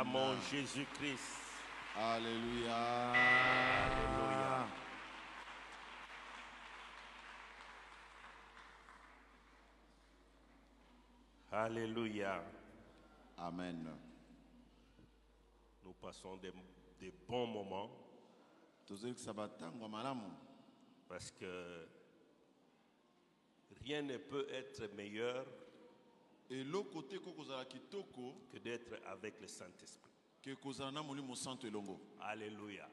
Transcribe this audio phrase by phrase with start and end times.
[0.00, 1.42] à mon Jésus-Christ.
[1.94, 3.12] Alléluia.
[3.92, 4.66] Alléluia.
[11.52, 12.42] Alléluia.
[13.36, 13.90] Amen.
[15.84, 16.52] Nous passons des,
[16.98, 17.90] des bons moments
[21.08, 21.86] parce que
[23.84, 25.44] rien ne peut être meilleur
[28.50, 30.10] que d'être avec le Saint-Esprit.
[32.20, 32.88] Alléluia.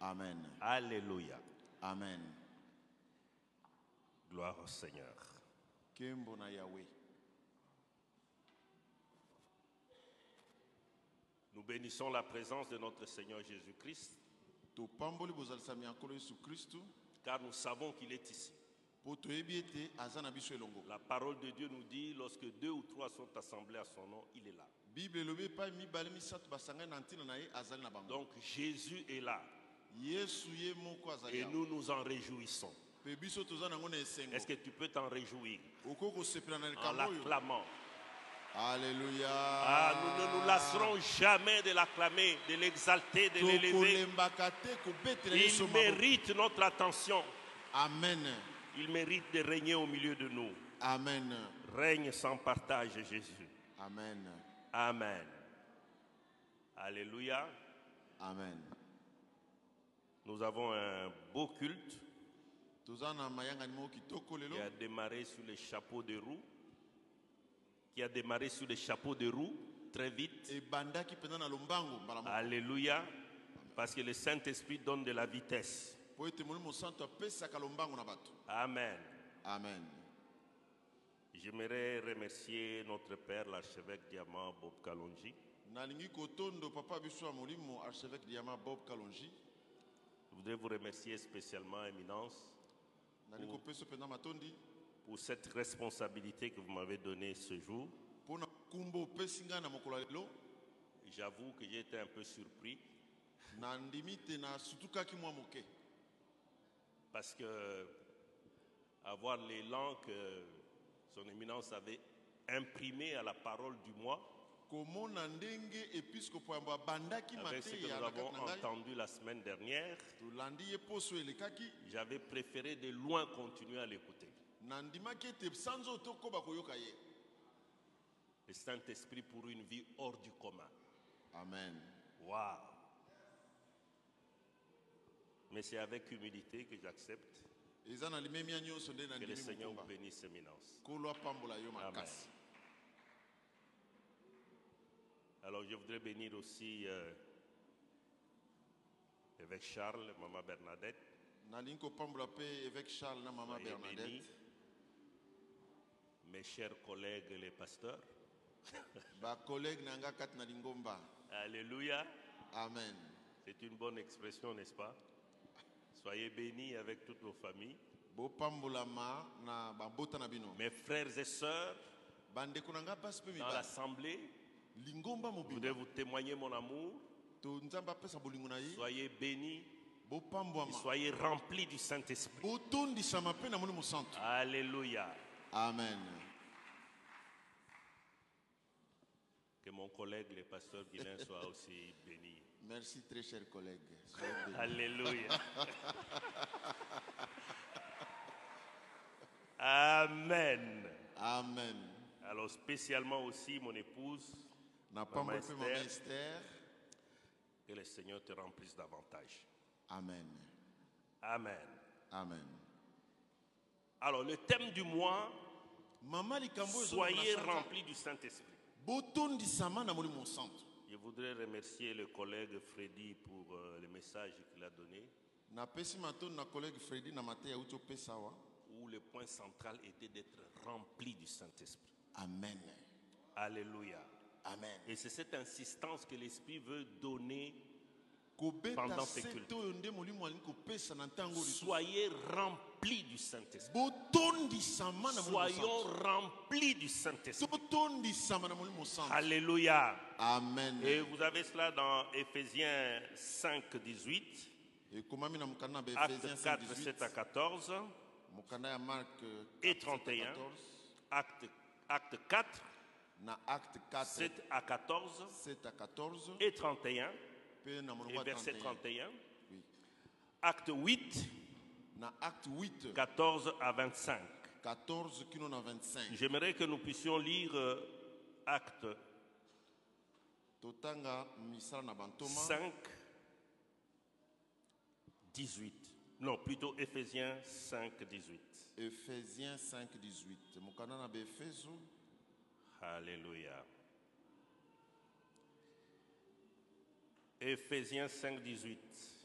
[0.00, 1.40] amen Alléluia.
[1.80, 2.20] amen
[4.30, 5.14] Gloire au Seigneur.
[11.54, 14.16] Nous bénissons la présence de notre Seigneur Jésus-Christ
[17.24, 18.52] car nous savons qu'il est ici.
[20.88, 24.24] La parole de Dieu nous dit, lorsque deux ou trois sont assemblés à son nom,
[24.34, 24.66] il est là.
[28.08, 29.40] Donc Jésus est là.
[31.32, 32.72] Et nous nous en réjouissons.
[33.06, 35.58] Est-ce que tu peux t'en réjouir?
[35.86, 37.64] En l'acclamant.
[38.54, 44.06] Alleluya Ah, nous ne nous lasserons jamais de l'acclamer, de l'exalter, de l'élever.
[45.24, 47.22] Il mérite notre attention.
[47.72, 48.26] amen
[48.76, 50.50] Il mérite de régner au milieu de nous.
[50.80, 51.34] amen
[51.74, 53.46] Règne sans partage, Jésus.
[53.78, 54.24] amen
[54.72, 55.24] Amen.
[56.76, 57.48] Alléluia.
[58.20, 58.56] amen
[60.26, 62.00] Nous avons un beau culte
[62.84, 66.40] qui a démarré sur les chapeaux de roue.
[67.94, 69.54] Qui a démarré sur les chapeaux de roue
[69.92, 70.52] très vite.
[72.26, 73.04] Alléluia.
[73.74, 75.97] Parce que le Saint-Esprit donne de la vitesse.
[76.18, 78.30] Mpo ete molimo santo apesaka lombango na bato.
[78.48, 78.98] Amen.
[79.44, 79.86] amen.
[81.32, 85.32] J'aimerais remercier notre père, l'archevêque Diamant Bob Kalonji.
[85.72, 89.30] nalingi kotondo papa biso ya molimo archevêque diama bob kalonji.
[90.30, 92.50] Je voudrais vous remercier spécialement, Éminence,
[93.30, 94.52] nalingi kopesa mpenza matondi.
[95.06, 97.86] pour cette responsabilité que vous m'avez donnée ce jour.
[98.24, 100.28] mpo na nkumbo opesi ngai na mokolo ya lelo.
[101.16, 102.76] J'avoue que j'ai été un peu surpris.
[103.60, 105.64] Nandimi te nasutukaki mwa moke
[107.12, 107.86] parce que
[109.04, 110.44] avoir l'élan que
[111.14, 112.00] son éminence avait
[112.48, 114.20] imprimé à la parole du mois,
[114.70, 120.64] komona ndenge episkopo yambo abandaki avec ce que nous avons entendu la semaine dernière, tolandi
[120.64, 124.28] ye poso elekaki j'avais préféré de loin continuer à l'écouter.
[124.62, 126.94] nandimaki ete sanza oyo tokoba koyoka ye
[128.46, 130.68] Le Saint-Esprit pour une vie hors du commun.
[131.34, 131.80] amen
[132.20, 132.67] Waouh!
[135.50, 137.42] Mais c'est avec humilité que j'accepte
[139.18, 140.80] que le Seigneur vous bénisse, éminence.
[141.92, 142.28] makasi
[145.44, 147.10] Alors je voudrais bénir aussi euh,
[149.40, 150.96] évêque Charles, maman Bernadette.
[152.66, 153.22] évêque charles
[153.58, 154.26] bernadette
[156.26, 157.98] Mes chers collègues les pasteurs.
[161.30, 162.06] Alléluia.
[162.52, 162.94] amen
[163.46, 164.94] C'est une bonne expression, n'est-ce pas?
[166.08, 167.76] Soyez bénis avec toutes vos familles.
[170.56, 171.76] Mes frères et sœurs
[173.38, 174.18] dans l'assemblée,
[174.76, 174.90] je
[175.54, 176.92] voudrais vous témoigner mon amour.
[178.74, 179.62] Soyez bénis,
[180.10, 182.40] et soyez remplis du Saint-Esprit.
[184.18, 185.14] Alléluia.
[185.52, 185.98] amen
[189.62, 192.42] Que mon collègue, le pasteur Guilain, soit aussi béni.
[192.68, 193.80] Merci très cher collègue.
[194.58, 195.28] Alléluia.
[199.60, 200.88] Amen.
[201.16, 201.76] amen
[202.24, 204.36] Alors spécialement aussi mon épouse,
[204.92, 205.84] mpe mama Esther.
[205.84, 206.32] ester
[207.66, 209.44] que le Seigneur te remplisse davantage.
[209.88, 210.28] amen
[211.22, 211.58] Amen.
[212.12, 212.46] amen
[214.00, 215.32] Alors le thème du mois,
[216.86, 218.54] soyez remplis du Saint-Esprit.
[220.90, 225.04] Je voudrais remercier le collègue Freddy pour euh, le message qu'il a donné,
[225.52, 228.32] napesi na collègue fredi na mateya auti opesa awa
[228.70, 231.94] où le point central était d'être rempli du Saint-Esprit.
[232.14, 232.58] amen
[233.36, 234.00] Alléluia.
[234.44, 237.54] amen Et c'est cette insistance que l'Esprit veut donner.
[238.36, 239.52] kobeta Pendant ces sete cultes.
[239.52, 243.90] oyo nde molimo alingi kopesa na ntango lisusu Soyez remplis du Saint-Esprit.
[245.22, 247.48] Soyons remplis du Saint-Esprit.
[249.10, 249.96] Alléluia.
[250.18, 250.80] amen.
[250.84, 254.50] Et vous avez cela dans Éphésiens 5, 18,
[254.96, 257.72] ekomami na mokanda na Acte baefésien 4, 7 à 18 14,
[258.34, 259.22] mokanda ya mark
[259.62, 260.24] Et 31.
[260.24, 260.52] 14
[261.10, 261.48] Acte,
[261.88, 262.62] acte 4,
[263.20, 267.10] na acte 4 7 à 14 7 à 14 et 31,
[267.64, 269.08] mpe na molongo et verset 31 31.
[269.50, 269.62] Oui.
[270.42, 271.28] Acte 8,
[271.98, 274.20] na acte 8 14 à 25.
[274.62, 277.80] 14 kino na 25 J'aimerais que nous puissions lire euh,
[278.46, 278.86] Acte
[280.60, 282.72] totanga misala na bantoma 5,
[285.34, 285.74] 18.
[286.20, 288.40] Non, plutôt Éphésiens 5, 18.
[288.78, 291.78] ephésiens 5 18 mokanda na baefeso
[292.80, 293.64] Alléluia.
[297.40, 299.17] Éphésiens 5, 18.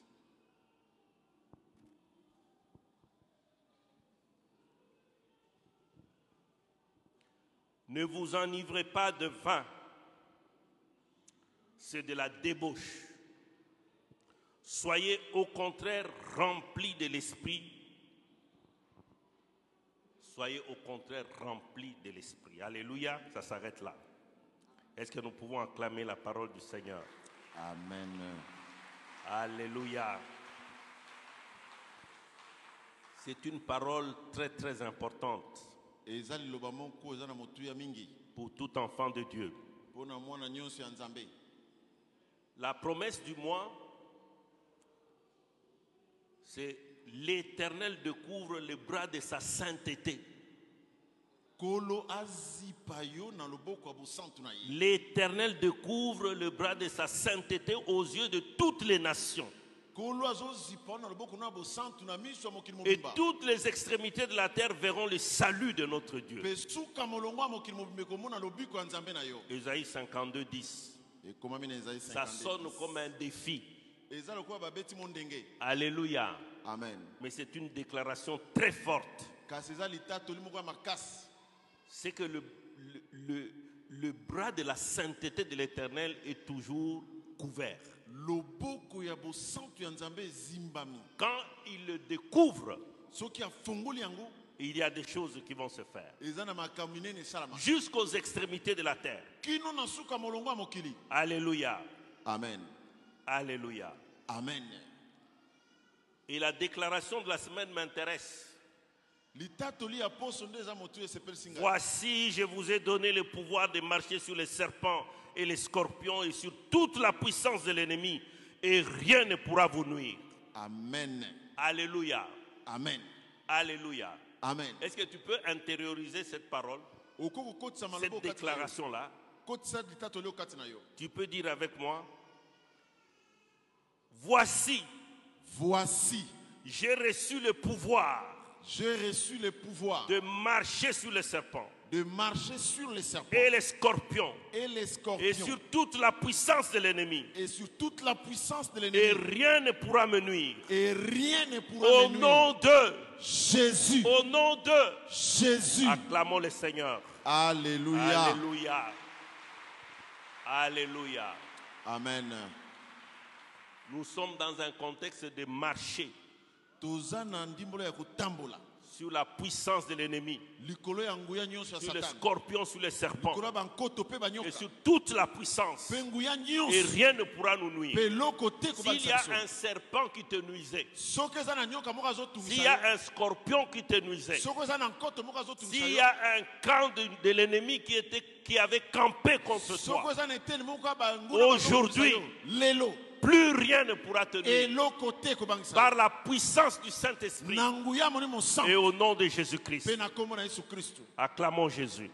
[7.93, 9.63] Ne vous enivrez pas de vin,
[11.77, 13.03] c'est de la débauche.
[14.63, 17.71] Soyez au contraire remplis de l'esprit.
[20.33, 22.63] Soyez au contraire remplis de l'esprit.
[22.63, 23.95] Alléluia, ça s'arrête là.
[24.97, 27.03] Est-ce que nous pouvons acclamer la parole du Seigneur?
[27.55, 28.19] Amen
[29.27, 30.19] Alléluia.
[33.17, 35.72] C'est une parole très très importante
[38.35, 39.53] pour tout enfant de Dieu.
[42.57, 43.71] La promesse du mois,
[46.43, 46.77] c'est
[47.13, 50.19] l'Éternel découvre le bras de sa sainteté.
[54.69, 59.49] L'Éternel découvre le bras de sa sainteté aux yeux de toutes les nations.
[62.85, 66.41] Et toutes les extrémités de la terre verront le salut de notre Dieu.
[69.49, 70.99] Ésaïe 52, 10.
[71.29, 72.43] ekomami na ezali Ça 52.
[72.43, 73.61] sonne comme un défi.
[75.59, 76.37] Alléluia.
[76.65, 79.29] amen Mais c'est une déclaration très forte.
[81.87, 82.41] C'est que le,
[82.77, 83.51] le, le-
[83.89, 87.03] le bras de la sainteté de l'Éternel est toujours
[87.37, 87.79] couvert.
[91.17, 92.77] Quand il le découvre,
[94.59, 96.13] il y a des choses qui vont se faire.
[97.57, 99.23] Jusqu'aux extrémités de la terre.
[101.09, 101.81] Alléluia.
[102.25, 102.61] amen
[103.25, 103.93] Alléluia.
[104.27, 104.63] amen
[106.29, 108.49] Et la déclaration de la semaine m'intéresse.
[111.59, 115.03] Voici, je vous ai donné le pouvoir de marcher sur les serpents
[115.35, 118.21] et les scorpions et sur toute la puissance de l'ennemi,
[118.61, 120.17] et rien ne pourra vous nuire.
[120.55, 121.25] amen.
[121.57, 122.27] Alléluia.
[122.65, 123.01] amen.
[123.47, 124.17] Alléluia.
[124.41, 124.75] amen.
[124.81, 126.79] Est-ce que tu peux intérioriser cette parole,
[127.99, 129.11] cette déclaration-là.
[130.95, 132.05] Tu peux dire avec moi,
[134.21, 134.83] voici,
[135.47, 136.25] voici.
[136.65, 138.33] J'ai reçu le pouvoir
[138.65, 143.51] j'ai reçu le pouvoir de marcher sur les serpents de marcher sur les serpents et
[143.51, 147.23] les scorpions et les et scorpions sur toute la puissance de l'ennemi.
[147.35, 150.55] et sur toute la puissance de Et l'ennemi rien ne pourra me nuire.
[150.71, 152.27] et rien ne pourra Au me nuire.
[152.27, 154.71] nom de, Jésus au nom de,
[155.07, 156.99] Jésus acclamons le Seigneur.
[157.23, 158.85] Alléluia Alléluia.
[160.47, 161.35] Alléluia.
[161.85, 162.33] Amen
[163.91, 166.11] Nous sommes dans un contexte de marché
[168.95, 170.39] sur la puissance de l'ennemi,
[171.79, 173.33] sur les scorpions, sur les serpents,
[174.45, 175.89] et sur toute la puissance.
[176.71, 177.95] Et rien ne pourra nous nuire.
[178.99, 180.87] S'il y a un serpent qui te nuisait,
[182.49, 184.37] s'il y a un scorpion qui te nuisait,
[185.71, 190.03] s'il y a un camp de, de l'ennemi qui, était, qui avait campé contre toi,
[191.55, 192.13] Aujourd'hui.
[193.53, 194.63] Plus rien ne pourra te nuire.
[194.63, 197.57] eloko te ekobangisa Par la puissance du Saint-Esprit
[198.67, 199.85] et au nom de Jésus-Christ.
[201.17, 202.09] Acclamons Jésus.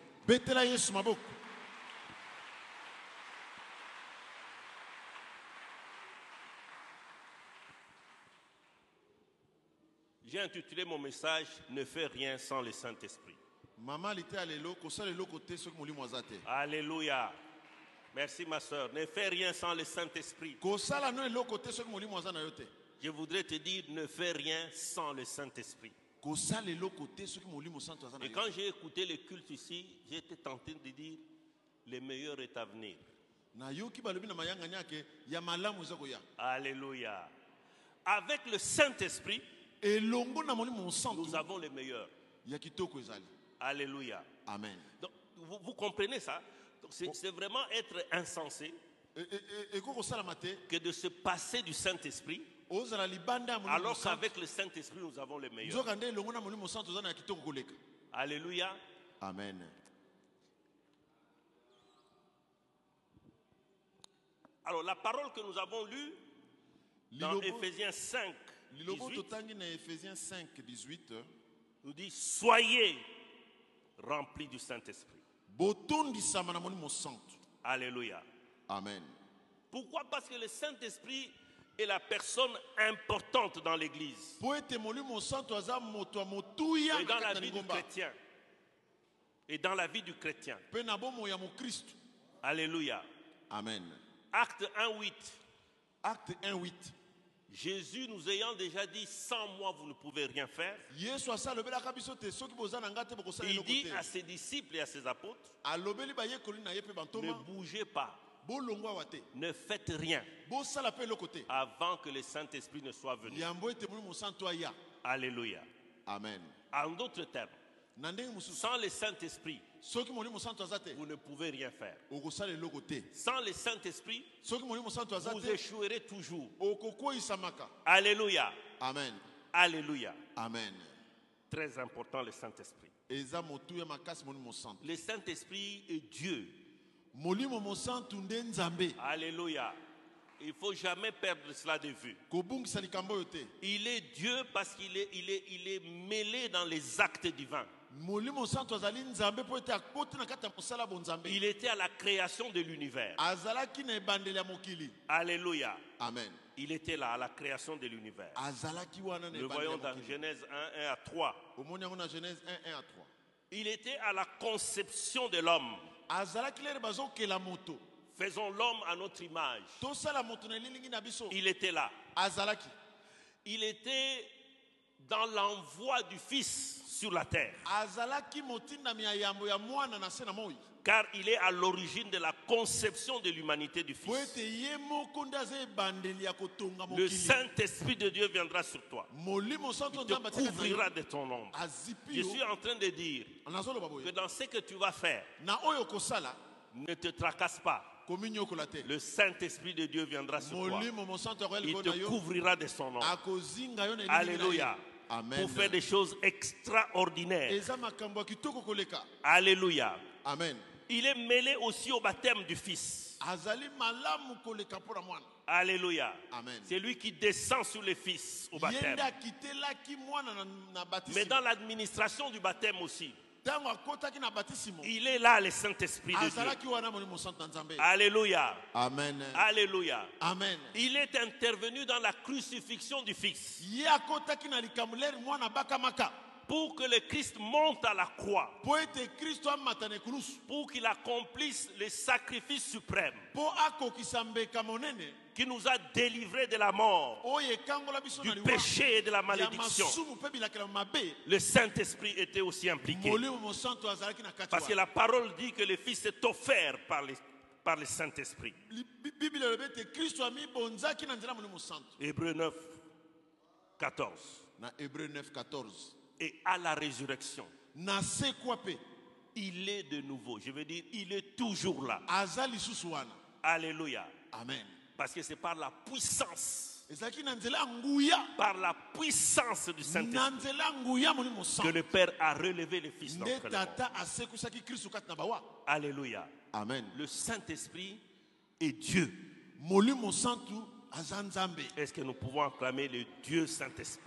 [10.26, 13.36] J'ai intitulé mon message Ne fais rien sans le Saint-Esprit.
[16.46, 17.32] Alléluia.
[18.16, 18.92] Merci ma soeur.
[18.94, 20.58] Ne fais rien sans le Saint-Esprit.
[23.02, 25.92] Je voudrais te dire ne fais rien sans le Saint-Esprit.
[28.22, 31.18] Et quand j'ai écouté le culte ici, été tenté de dire
[31.88, 32.96] le meilleur est à venir.
[36.38, 37.30] Alléluia.
[38.06, 39.42] Avec le Saint-Esprit,
[41.16, 42.10] nous avons le meilleur.
[43.60, 44.24] Alléluia.
[44.48, 46.42] amen Donc, vous, vous comprenez ça?
[46.90, 48.74] C'est vraiment être insensé
[49.16, 52.42] que de se passer du Saint-Esprit.
[53.68, 55.86] Alors qu'avec le Saint-Esprit, nous avons les meilleurs.
[58.14, 58.76] Alléluia.
[59.22, 59.68] Amen.
[64.66, 66.14] Alors la parole que nous avons lue
[67.14, 68.36] dans Ephésiens 5,
[70.62, 71.14] 18,
[71.84, 72.98] nous dit, soyez
[74.04, 75.19] remplis du Saint-Esprit.
[77.64, 78.24] Alléluia.
[78.70, 79.04] amen
[79.70, 80.04] Pourquoi?
[80.10, 81.30] Parce que le Saint-Esprit
[81.78, 84.38] est la personne importante dans l'Église
[87.02, 88.12] et dans la vie du chrétien.
[89.50, 90.58] Et dans la vie du chrétien.
[92.42, 93.04] Alléluia.
[93.50, 93.84] amen
[94.32, 95.14] Acte 1, 8.
[96.04, 96.94] acte 1 8
[97.52, 100.78] Jésus nous ayant déjà dit, sans moi, vous ne pouvez rien faire.
[103.50, 105.52] Il dit à ses disciples et à ses apôtres,
[107.22, 108.18] ne bougez pas,
[109.36, 110.24] ne faites rien
[111.50, 113.38] avant que le Saint-Esprit ne soit venu.
[115.04, 115.62] Alléluia.
[116.06, 116.42] amen.
[116.72, 117.50] En d'autres termes,
[118.40, 119.60] sans le Saint-Esprit,
[120.96, 121.96] vous ne pouvez rien faire.
[123.14, 124.24] Sans le Saint-Esprit,
[125.34, 126.50] vous échouerez toujours.
[127.86, 128.52] Alléluia.
[128.82, 129.14] amen
[129.54, 130.14] Alléluia.
[130.36, 130.74] amen
[131.50, 132.90] Très important le Saint-Esprit.
[134.84, 136.48] Le Saint-Esprit est Dieu.
[139.00, 139.74] Alléluia.
[140.42, 142.16] Il ne faut jamais perdre cela de vue.
[143.64, 147.66] Il est Dieu parce qu'il est, il est, il est mêlé dans les actes divins.
[151.30, 153.16] Il était à la création de l'univers.
[155.08, 155.76] Alléluia.
[156.00, 158.32] amen Il était là à la création de l'univers.
[159.34, 160.46] Nous voyons dans Genèse
[160.78, 161.36] 1, 1 à 3.
[161.58, 163.06] omoni yango na genèse 1 1 à 3
[163.52, 165.76] Il était à la conception de l'homme.
[168.18, 169.64] Faisons l'homme à notre image.
[171.32, 171.90] Il était là.
[173.46, 174.26] Il était
[175.10, 177.54] dans l'envoi du Fils sur la terre.
[180.82, 184.34] Car il est à l'origine de la conception de l'humanité du Fils.
[186.96, 189.06] Le Saint-Esprit de Dieu viendra sur toi.
[189.14, 189.58] Il
[190.06, 191.52] te couvrira de ton ombre.
[192.10, 195.24] Je suis en train de dire que dans ce que tu vas faire,
[196.76, 197.84] ne te tracasse pas.
[198.88, 200.82] Le Saint-Esprit de Dieu viendra sur toi.
[200.82, 203.00] Il te couvrira de son na
[204.08, 204.78] Alléluia.
[205.10, 207.52] Amen Pour faire des choses extraordinaires.
[209.24, 209.96] Alléluia.
[210.26, 210.56] amen
[210.90, 213.18] Il est mêlé aussi au baptême du Fils.
[215.52, 216.14] Alléluia.
[216.32, 216.62] Amen.
[216.64, 218.96] C'est lui qui descend sur le Fils au baptême.
[221.16, 223.12] Mais dans l'administration du baptême aussi,
[224.84, 226.42] il est là le Saint-Esprit de Dieu.
[227.80, 228.56] Alléluia.
[228.74, 229.24] amen.
[229.36, 230.06] Alléluia.
[230.20, 230.58] amen.
[230.76, 233.62] Il est intervenu dans la crucifixion du Fils.
[236.48, 238.52] Pour que le Christ monte à la croix,
[240.48, 243.14] pour qu'il accomplisse le sacrifice suprême
[245.40, 247.22] qui nous a délivrés de la mort,
[248.02, 249.86] biso du péché et de la malédiction.
[251.28, 253.10] Le Saint-Esprit était aussi impliqué.
[254.50, 257.16] Parce que la parole dit que le Fils est offert par, les-
[257.64, 258.54] par le Saint-Esprit.
[262.02, 262.54] Hébreu 9,
[263.80, 264.44] 14.
[264.60, 267.48] na hébreu 9 14 Et à la résurrection,
[269.36, 270.38] il est de nouveau.
[270.42, 272.02] Je veux dire, il est toujours là.
[273.42, 274.06] Alléluia.
[274.34, 276.84] amen Parce que c'est par la puissance,
[278.36, 280.20] par la puissance du Saint-Esprit.
[281.64, 283.18] Que le Père a relevé le Fils
[285.66, 286.28] Alléluia.
[286.52, 286.84] amen.
[286.98, 287.98] Le Saint-Esprit
[288.60, 289.10] est Dieu.
[291.78, 294.04] Est-ce que nous pouvons acclamer le Dieu Saint-Esprit?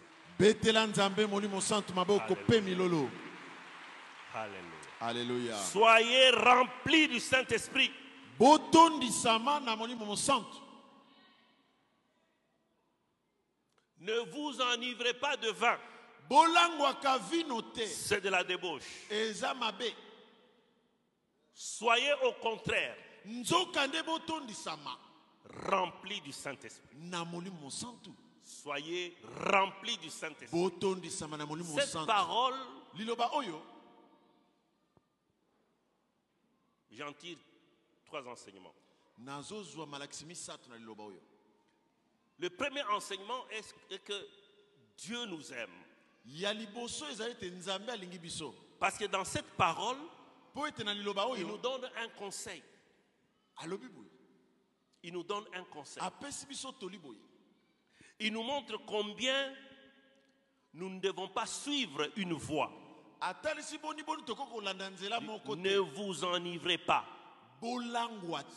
[4.35, 4.69] Alléluia.
[5.01, 5.57] Alléluia.
[5.57, 7.91] Soyez remplis du Saint-Esprit.
[8.39, 10.63] botondisama na molimo mosantu
[14.02, 15.78] Ne vous enivrez pas de vin.
[17.73, 18.82] te C'est de la débauche.
[19.11, 19.54] eza
[21.54, 24.99] Soyez au contraire nzoka nde botondisama
[25.68, 26.97] remplis du Saint-Esprit.
[26.97, 28.11] na molimo mosantu
[28.42, 29.16] Soyez
[29.52, 30.49] remplis du Saint-Esprit.
[30.50, 32.59] botondisama na molimo Cette mosantu parole,
[32.94, 33.62] liloba oyo
[36.90, 37.38] j'en tire
[38.06, 38.75] trois enseignements.
[42.43, 43.47] Le premier enseignement
[43.89, 44.29] est que
[44.99, 45.71] Dieu nous aime.
[48.81, 49.97] Parce que dans cette parole,
[51.37, 52.61] il nous donne un conseil.
[55.05, 56.03] Il nous donne un conseil.
[58.19, 59.55] Il nous montre combien
[60.75, 62.73] nous ne devons pas suivre une voie.
[65.57, 67.05] Ne vous enivrez pas.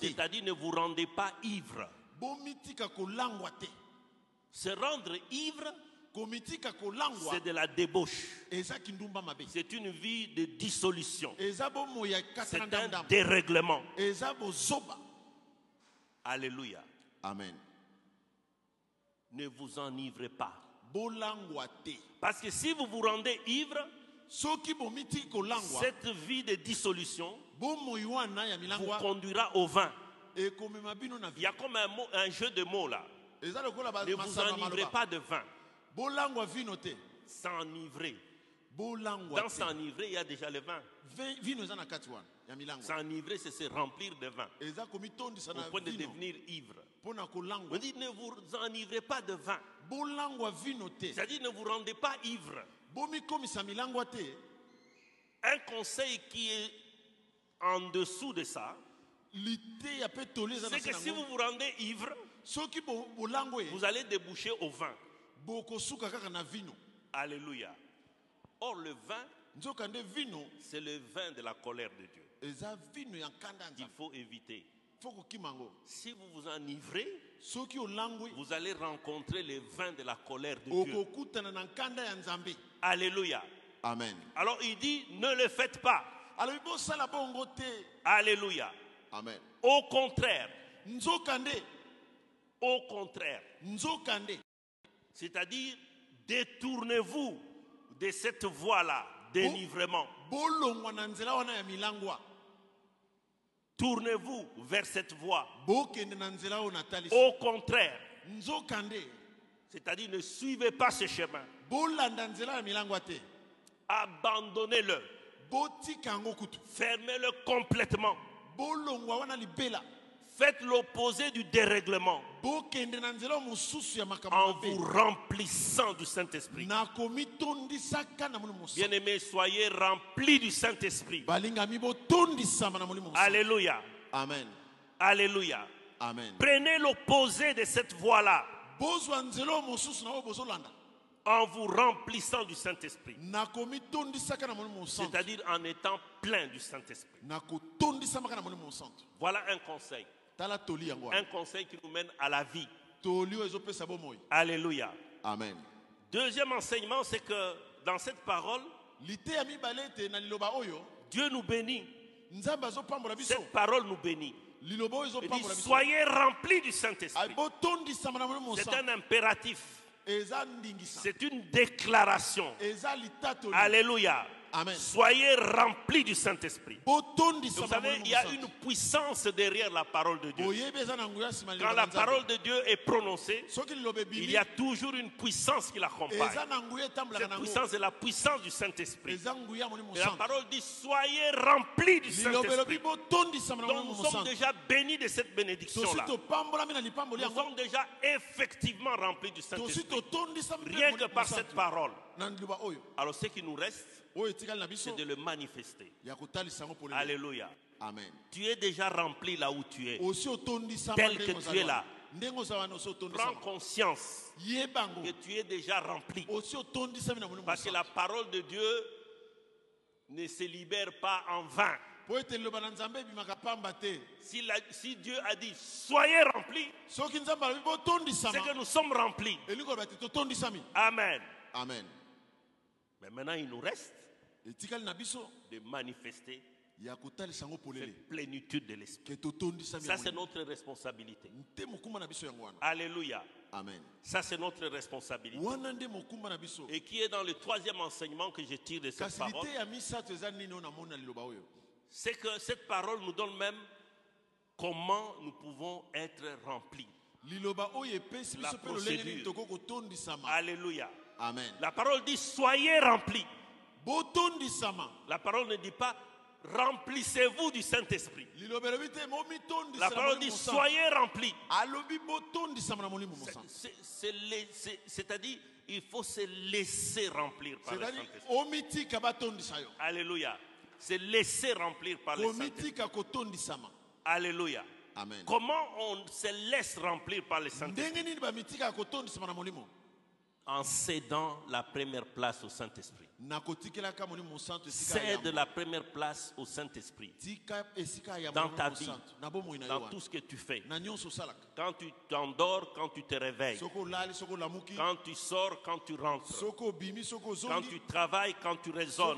[0.01, 1.87] C'est-à-dire ne vous rendez pas ivre.
[2.19, 3.67] Bomitika kolangwa te
[4.51, 5.73] Se rendre ivre,
[6.13, 8.47] komitika kolangwa c'est de la débauche.
[8.51, 11.35] eza kindumba mabe C'est une vie de dissolution.
[11.37, 13.81] eza bomoi ya C'est un dérèglement.
[13.97, 14.97] eza bozoba
[16.23, 16.83] Alléluia.
[17.23, 17.53] amen
[19.33, 20.53] Ne vous enivrez pas.
[20.93, 21.91] bolangwa te
[22.21, 23.85] Parce que si vous vous rendez ivre,
[24.29, 29.91] soki bomitiki kolangwa cette vie de dissolution bomoi wana ya vous conduira au vin.
[31.37, 33.05] Il y a comme un, mot- un jeu de mots là.
[33.41, 34.33] eza lokola ba- Ne vous
[34.65, 35.43] enivrez pas de vin.
[37.25, 38.15] S'enivrer.
[39.41, 40.81] Dans s'enivrer, il y a déjà le vin.
[42.83, 44.47] S'enivrer, c'est se remplir de vin.
[45.51, 46.75] Au point de devenir ivre.
[47.71, 48.33] On dit ne vous
[48.65, 49.59] enivrez pas de vin.
[51.13, 52.61] C'est-à-dire ne vous rendez pas ivre.
[55.43, 56.71] Un conseil qui est
[57.61, 58.75] en dessous de ça,
[60.69, 62.09] c'est que si vous vous rendez ivre,
[63.71, 64.93] vous allez déboucher au vin.
[67.13, 67.75] Alléluia.
[68.61, 69.25] Or, le vin,
[70.61, 72.79] c'est le vin de la colère de Dieu nzambe
[73.97, 74.65] faut éviter.
[75.85, 77.07] Si vous vous enivrez,
[78.35, 80.93] vous allez rencontrer le vin de la colère de Dieu.
[82.81, 83.43] Alléluia.
[83.83, 86.03] amen Alors il dit, ne le faites pas.
[88.03, 88.71] Alléluia.
[89.17, 89.39] Amen.
[89.61, 90.49] Au contraire,
[92.61, 93.41] au contraire.
[95.13, 95.77] C'est-à-dire,
[96.27, 97.39] détournez-vous
[97.99, 99.05] de cette voie-là
[101.67, 102.19] milangwa.
[103.77, 105.47] Tournez-vous vers cette voie.
[105.67, 105.85] Au
[107.33, 107.99] contraire,
[109.69, 111.45] c'est-à-dire ne suivez pas ce chemin.
[113.87, 115.01] Abandonnez-le.
[116.67, 118.15] Fermez-le complètement.
[120.37, 122.21] Faites l'opposé du dérèglement
[124.33, 126.65] en vous remplissant du Saint-Esprit.
[128.75, 131.23] Bien-aimés, soyez remplis du Saint-Esprit.
[133.15, 133.81] Alléluia.
[134.11, 134.45] amen
[134.99, 135.65] Alléluia.
[136.01, 138.43] amen Prenez l'opposé de cette voie-là
[141.25, 143.15] en vous remplissant du Saint-Esprit.
[145.11, 147.19] C'est-à-dire en étant plein du Saint-Esprit.
[149.19, 150.05] Voilà un conseil.
[151.13, 152.67] Un conseil qui nous mène à la vie.
[154.29, 154.91] Alléluia.
[155.23, 155.55] amen
[156.11, 157.53] Deuxième enseignement, c'est que
[157.85, 158.61] dans cette parole,
[161.11, 161.85] Dieu nous bénit.
[163.23, 164.33] Cette parole nous bénit.
[165.21, 167.33] Il dit, soyez remplis du Saint-Esprit.
[168.55, 169.59] C'est un impératif.
[170.83, 172.53] C'est une déclaration.
[173.53, 174.25] Alléluia.
[174.55, 176.79] Amen Soyez remplis du Saint-Esprit.
[176.85, 180.45] Vous savez, il y a une puissance derrière la parole de Dieu.
[181.59, 183.45] Quand la parole de Dieu est prononcée,
[184.11, 186.19] il y a toujours une puissance qui l'accompagne.
[186.69, 189.19] nguya etambolaka Cette puissance est la puissance du Saint-Esprit.
[189.23, 192.79] la parole dit soyez remplis du Saint-Esprit.
[192.79, 196.05] Donc nous sommes déjà bénis de cette bénédiction-là.
[196.07, 199.85] Nous sommes déjà effectivement remplis du Saint-Esprit.
[200.65, 201.91] Rien que par cette parole.
[202.97, 203.85] Alors ce qui nous reste,
[204.77, 205.91] c'est de le manifester.
[206.97, 207.49] Alléluia.
[207.81, 209.97] amen Tu es déjà rempli là où tu es.
[210.95, 211.83] Tel que tu es là.
[213.17, 214.31] Prends conscience
[215.03, 216.25] que tu es déjà rempli.
[217.45, 218.83] Parce que la parole de Dieu
[220.09, 221.77] ne se libère pas en vain.
[224.21, 226.71] Si, la- si Dieu a dit soyez remplis,
[228.31, 229.37] c'est que nous sommes remplis.
[230.75, 231.19] Amen.
[231.53, 231.83] amen
[233.05, 233.93] Mais maintenant, il nous reste
[235.51, 236.41] de manifester
[237.31, 239.17] cette plénitude de l'esprit.
[239.63, 241.31] Ça, c'est notre responsabilité.
[242.61, 243.23] Alléluia.
[243.51, 245.41] amen Ça, c'est notre responsabilité.
[246.69, 249.47] Et qui est dans le troisième enseignement que je tire de cette parole,
[251.89, 253.55] c'est que cette parole nous donne même
[254.57, 256.87] comment nous pouvons être remplis.
[257.85, 259.23] epesi La procédure.
[260.27, 260.89] Alléluia.
[261.19, 263.25] Amen La parole dit soyez remplis.
[265.07, 265.95] La parole ne dit pas
[266.53, 268.27] remplissez-vous du Saint-Esprit.
[269.79, 271.33] La parole dit soyez remplis.
[274.85, 278.21] C'est-à-dire, il faut se laisser remplir par le Saint-Esprit.
[279.79, 280.37] Alléluia.
[280.77, 282.73] Se laisser remplir par le Saint-Esprit.
[284.03, 284.63] Alléluia.
[284.95, 287.91] amen Comment on se laisse remplir par le Saint-Esprit?
[290.45, 293.07] En cédant la première place au Saint-Esprit.
[294.71, 295.31] Cède yambo.
[295.31, 297.13] la première place au Saint-Esprit.
[298.33, 298.85] Dans ta vie,
[299.67, 300.61] dans tout ce que tu fais.
[301.55, 303.57] Quand tu t'endors, quand tu te réveilles,
[304.75, 306.27] quand tu sors, quand tu rentres,
[307.47, 309.15] quand tu travailles, quand tu raisonnes,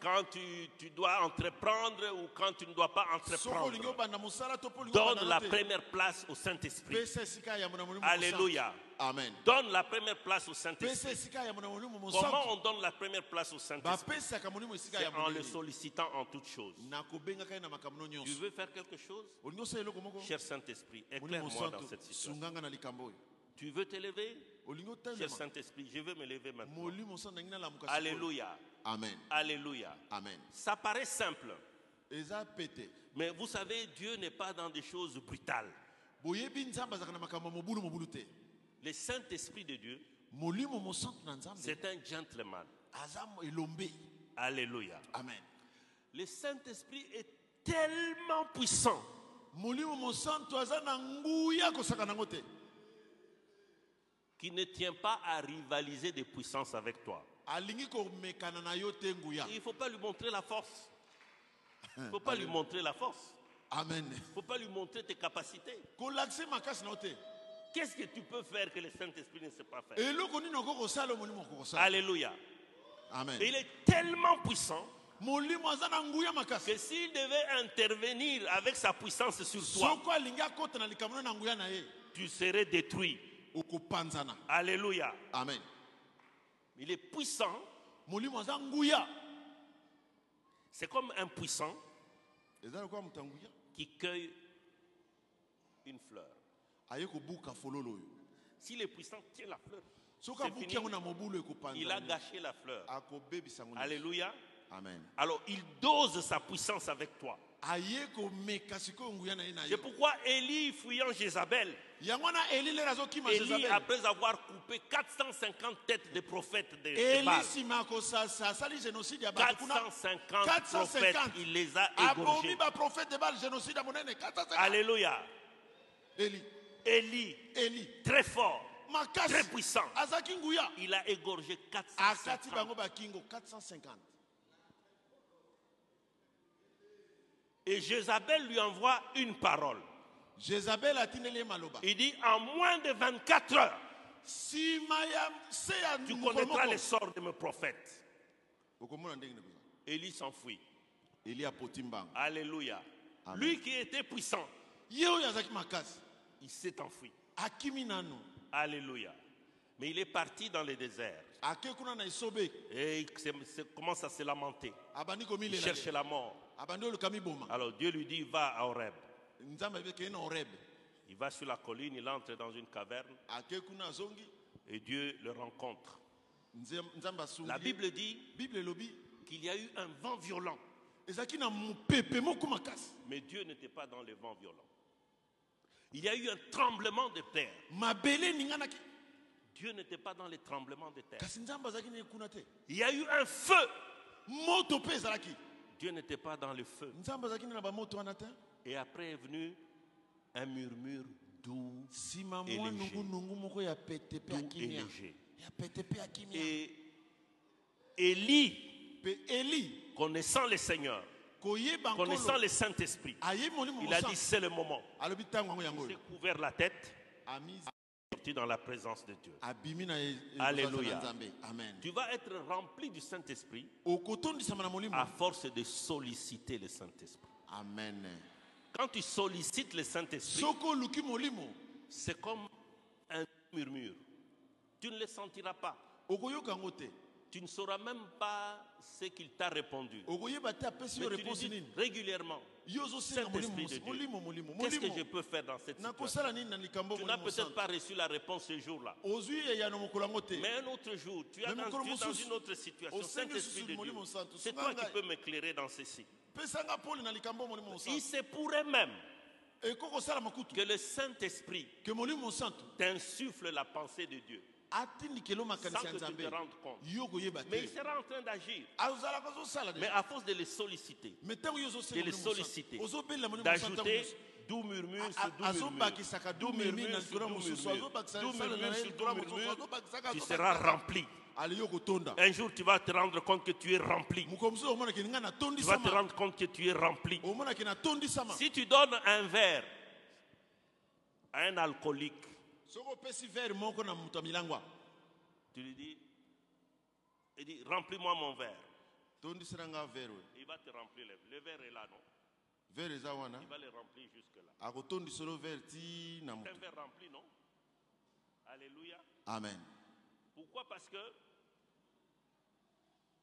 [0.00, 3.70] quand tu, tu dois entreprendre ou quand tu ne dois pas entreprendre.
[4.92, 6.94] Donne la première place au Saint-Esprit.
[8.02, 8.72] Alléluia.
[8.98, 9.32] amen.
[9.44, 11.14] Donne la première place au Saint-Esprit.
[12.30, 13.84] Comment on donne la première place au Saint-Esprit?
[15.00, 16.74] C'est en le sollicitant en toutes choses.
[18.24, 19.26] Tu veux faire quelque chose?
[20.26, 22.32] Cher Saint-Esprit, éclaire-moi dans cette situation.
[23.56, 24.36] Tu veux t'élever?
[25.18, 26.74] Cher Saint-Esprit, je veux me lever maintenant.
[27.92, 28.58] Alléluia.
[28.84, 29.16] amen.
[29.30, 29.96] Alléluia.
[30.10, 30.40] amen.
[30.52, 31.54] Ça paraît simple,
[33.16, 35.70] mais vous savez, Dieu n'est pas dans des choses brutales.
[38.82, 40.00] Le Saint-Esprit de Dieu,
[41.56, 42.66] c'est un gentleman.
[44.36, 45.00] Alléluia.
[45.12, 45.40] amen
[46.14, 47.26] Le Saint-Esprit est
[47.64, 49.02] tellement puissant
[54.38, 57.24] qu'il ne tient pas à rivaliser de puissance avec toi.
[59.48, 60.90] Il ne faut pas lui montrer la force.
[61.96, 63.32] Il ne faut pas lui montrer la force.
[63.70, 65.78] amen Il ne faut pas lui montrer tes capacités.
[67.74, 69.98] Qu'est-ce que tu peux faire que le Saint-Esprit ne sait pas faire
[71.76, 72.32] Alléluia.
[73.12, 74.86] amen il est tellement puissant
[75.20, 80.00] que s'il devait intervenir avec sa puissance sur toi,
[82.14, 83.18] tu serais détruit.
[84.48, 85.12] Alléluia.
[85.32, 85.60] amen
[86.78, 87.58] Il est puissant.
[90.70, 91.74] C'est comme un puissant
[93.76, 94.32] qui cueille
[95.86, 96.33] une fleur.
[98.60, 99.82] Si le puissant tient la fleur,
[100.50, 100.72] fini.
[101.82, 102.84] il a gâché la fleur.
[103.76, 104.32] Alléluia.
[104.70, 107.38] amen Alors il dose sa puissance avec toi.
[109.68, 111.74] C'est pourquoi Élie, fuyant Jézabel,
[113.32, 118.78] Élie, après avoir coupé 450 têtes de prophètes de, de Baal, nsima ya kosasa asali
[118.80, 122.48] génocide ya bato kuna 450 prophètes, 450 il les a égorgés.
[124.16, 125.22] 450 Alléluia.
[126.18, 126.42] eli
[126.84, 127.36] Élie,
[128.04, 128.64] très fort,
[129.14, 129.84] très puissant,
[130.78, 132.54] il a égorgé akati 450.
[132.54, 133.98] bango bakingo 450
[137.66, 139.80] Et Jézabel lui envoie une parole.
[141.82, 143.78] Il dit, en moins de 24 heures,
[146.06, 148.02] tu connaîtras les sorts de mes prophètes.
[149.86, 150.60] Élie s'enfuit.
[152.14, 152.82] Alléluia.
[153.26, 153.40] Amen.
[153.40, 154.46] Lui qui était puissant,
[156.44, 157.10] il s'est enfui.
[158.52, 159.12] Alléluia.
[159.78, 161.24] Mais il est parti dans le désert.
[162.70, 163.06] Et il
[163.74, 164.72] commence à se lamenter.
[165.56, 166.36] Il cherche la mort.
[167.50, 168.94] Alors Dieu lui dit, va à Horeb.
[171.08, 173.16] Il va sur la colline, il entre dans une caverne
[174.68, 175.98] et Dieu le rencontre.
[177.46, 177.58] La.
[177.58, 178.18] Bible dit
[179.26, 180.58] qu'il y a eu un vent violent.
[183.08, 184.64] Mais Dieu n'était pas dans le vent violent.
[185.94, 187.52] Il y a eu un tremblement de terre.
[189.54, 191.20] Dieu n'était pas dans les tremblements de terre.
[192.68, 193.54] Il y a eu un feu.
[195.78, 196.92] Dieu n'était pas dans le feu.
[198.66, 199.54] Et après est venu
[200.34, 201.04] un murmure
[201.42, 201.86] doux
[202.48, 202.90] Et léger.
[204.20, 205.14] Doux et léger.
[206.34, 206.76] Et
[209.28, 211.04] Élie, connaissant le Seigneur,
[211.96, 213.16] connaissant le Saint-Esprit,
[213.82, 214.80] il a dit c'est le moment.
[215.88, 216.94] oyo couvert la tête,
[218.12, 219.34] sorti dans la présence de Dieu.
[220.38, 221.00] Alléluia.
[221.42, 223.66] amen Tu vas être rempli du Saint-Esprit
[224.92, 227.28] à force de solliciter le Saint-Esprit.
[227.52, 228.08] amen
[228.72, 230.44] Quand tu sollicites le Saint-Esprit,
[231.90, 232.46] c'est comme
[233.10, 233.94] un murmure.
[234.80, 235.76] Tu ne le sentiras pas.
[237.34, 238.64] Tu ne sauras même pas
[238.96, 240.04] ce qu'il t'a répondu.
[240.06, 240.14] Mais
[240.86, 242.40] tu lui dis régulièrement,
[243.00, 243.80] Saint-Esprit de Dieu,
[244.60, 246.32] qu'est-ce que je peux faire dans cette situation?
[246.96, 248.94] Tu n'as peut-être pas reçu la réponse ce jour-là.
[249.02, 249.10] Mais
[249.64, 253.02] un autre jour, tu es dans, une autre situation.
[253.02, 253.92] Saint-Esprit de Dieu,
[254.36, 256.06] c'est toi qui peux m'éclairer dans ceci.
[256.40, 258.92] Il se pourrait même
[259.60, 261.66] que le Saint-Esprit
[262.78, 264.40] t'insuffle la pensée de Dieu
[265.70, 266.78] sans que tu te rendes compte.
[267.50, 268.66] Mais il sera en train d'agir.
[269.78, 272.78] Mais à force de les solliciter, de les solliciter,
[273.42, 274.04] d'ajouter
[274.46, 275.30] D'où murmure sur
[276.38, 276.88] d'où murmure.
[277.00, 277.88] D'où sur d'où
[278.20, 278.32] D'où
[278.74, 278.92] sur
[279.56, 279.66] d'où
[280.12, 281.06] Tu seras rempli.
[281.36, 284.26] Un jour, tu vas te rendre compte que tu es rempli.
[284.26, 287.20] Tu vas te rendre compte que tu es rempli.
[288.36, 289.64] Si tu donnes un verre
[291.32, 292.33] à un alcoolique,
[295.52, 295.96] tu lui dis,
[297.38, 298.56] il dit, remplis-moi mon verre.
[299.22, 302.00] Il va te remplir le, le verre est là, non?
[302.76, 303.38] Vere eza wana.
[303.40, 304.50] Il va le remplir jusque-là.
[304.60, 306.50] akotondiselo vere ti na C'est moto.
[306.50, 307.22] un verre rempli, non?
[308.46, 308.98] Alléluia.
[309.26, 309.58] amen.
[310.34, 310.68] Pourquoi?
[310.68, 310.98] Parce que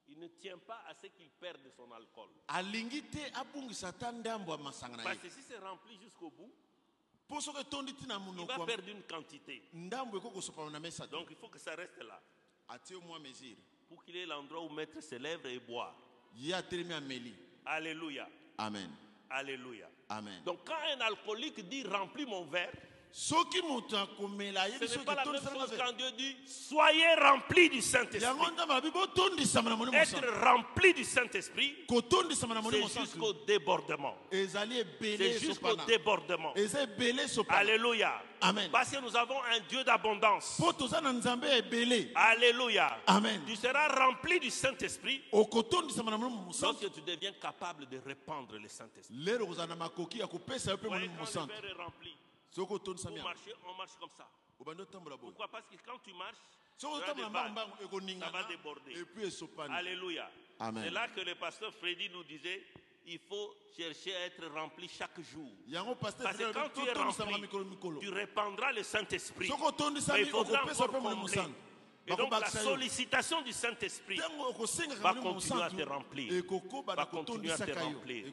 [0.08, 2.30] il ne tient pas à ce qu'il perde son alcool.
[2.48, 6.52] alingi te abungisa ata ndambo ya masanga na Parce que si c'est rempli jusqu'au bout,
[8.42, 9.62] il va perdre une quantité.
[11.08, 12.22] Donc il faut que ça reste là
[13.90, 15.94] pour qu'il ait l'endroit où mettre ses lèvres et boire.
[17.66, 18.28] Alléluia.
[18.58, 18.90] amen
[19.30, 19.90] Alléluia.
[20.10, 22.72] amen Donc quand un alcoolique dit remplis mon verre,
[23.14, 27.82] ce n'est pas la même etondisela chose nga quand vere Dieu dit soyez remplis du
[27.82, 28.24] Saint-Esprit.
[29.94, 34.16] Être rempli du Saint-Esprit, c'est jusqu'au débordement.
[34.30, 36.54] C'est jusqu'au débordement.
[37.50, 38.22] Alléluia.
[38.44, 38.70] Amen.
[38.72, 40.60] Parce que nous avons un Dieu d'abondance.
[42.16, 42.98] Alléluia.
[43.08, 43.42] Amen.
[43.46, 49.16] Tu seras rempli du Saint-Esprit lorsque tu deviens capable de répandre le Saint-Esprit.
[49.16, 49.68] quand
[50.88, 52.16] le verre est rempli,
[52.54, 54.28] pour yango marcher, on marche comme ça.
[55.20, 55.48] Pourquoi?
[55.48, 56.38] Parce que quand tu marches,
[56.78, 58.94] Ça va déborder.
[59.72, 60.30] Alléluia.
[60.84, 62.64] C'est là que le pasteur Freddy nous disait
[63.08, 65.50] il faut chercher à être rempli chaque jour.
[66.00, 67.48] Parce que quand tu es rempli,
[68.00, 69.48] tu répandras le Saint-Esprit.
[69.48, 71.42] il faudra encore combler.
[72.08, 74.20] Et donc la sollicitation du Saint-Esprit
[75.00, 76.44] va continuer à te remplir.
[76.96, 78.26] Va continuer à te remplir.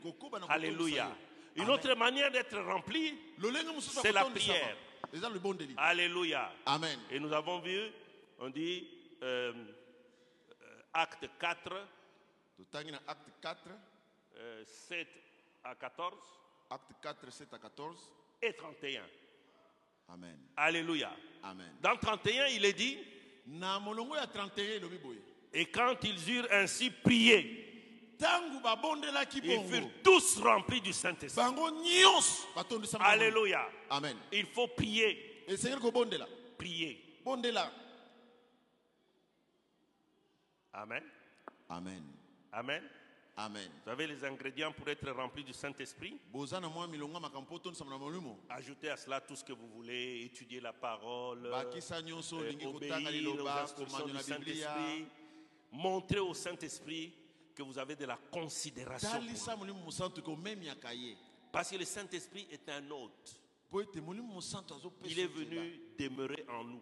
[0.48, 1.16] Alléluia.
[1.56, 1.74] Une Amen.
[1.74, 3.14] autre manière d'être rempli,
[4.02, 4.76] C'est la prière.
[5.76, 6.52] Alléluia.
[6.66, 7.80] amen Et nous avons vu,
[8.38, 8.86] on dit,
[9.22, 9.52] euh,
[10.62, 11.86] euh, acte 4,
[12.56, 13.58] totangi na acte 4
[14.36, 15.08] euh, 7
[15.64, 16.14] à 14
[16.70, 17.96] acte 4 7 à 14
[18.42, 19.02] et 31.
[20.08, 21.10] amen Alléluia.
[21.42, 22.98] amen Dans 31, il est dit,
[23.46, 25.16] na molongo ya 31 elobi boye
[25.52, 27.67] et quand ils eurent ainsi prié,
[29.44, 31.40] ils furent tous remplis du Saint-Esprit.
[33.06, 33.68] Alléluia.
[33.90, 35.44] amen Il faut prier,
[36.58, 37.16] prier.
[40.72, 41.02] Amen.
[41.68, 42.02] amen
[42.52, 42.82] Amen.
[43.36, 46.18] amen Vous avez les ingrédients pour être rempli du Saint-Esprit?
[48.48, 51.50] Ajoutez à cela tout ce que vous voulez, étudier la parole, euh,
[52.66, 55.06] obéir aux instructions du Saint-Esprit.
[55.72, 57.12] Montrez au Saint-Esprit
[57.58, 59.08] que vous avez de la considération.
[59.10, 59.34] pour lui.
[61.50, 63.40] Parce que le Saint-Esprit est un hôte.
[65.04, 66.80] Il est venu demeurer en nous.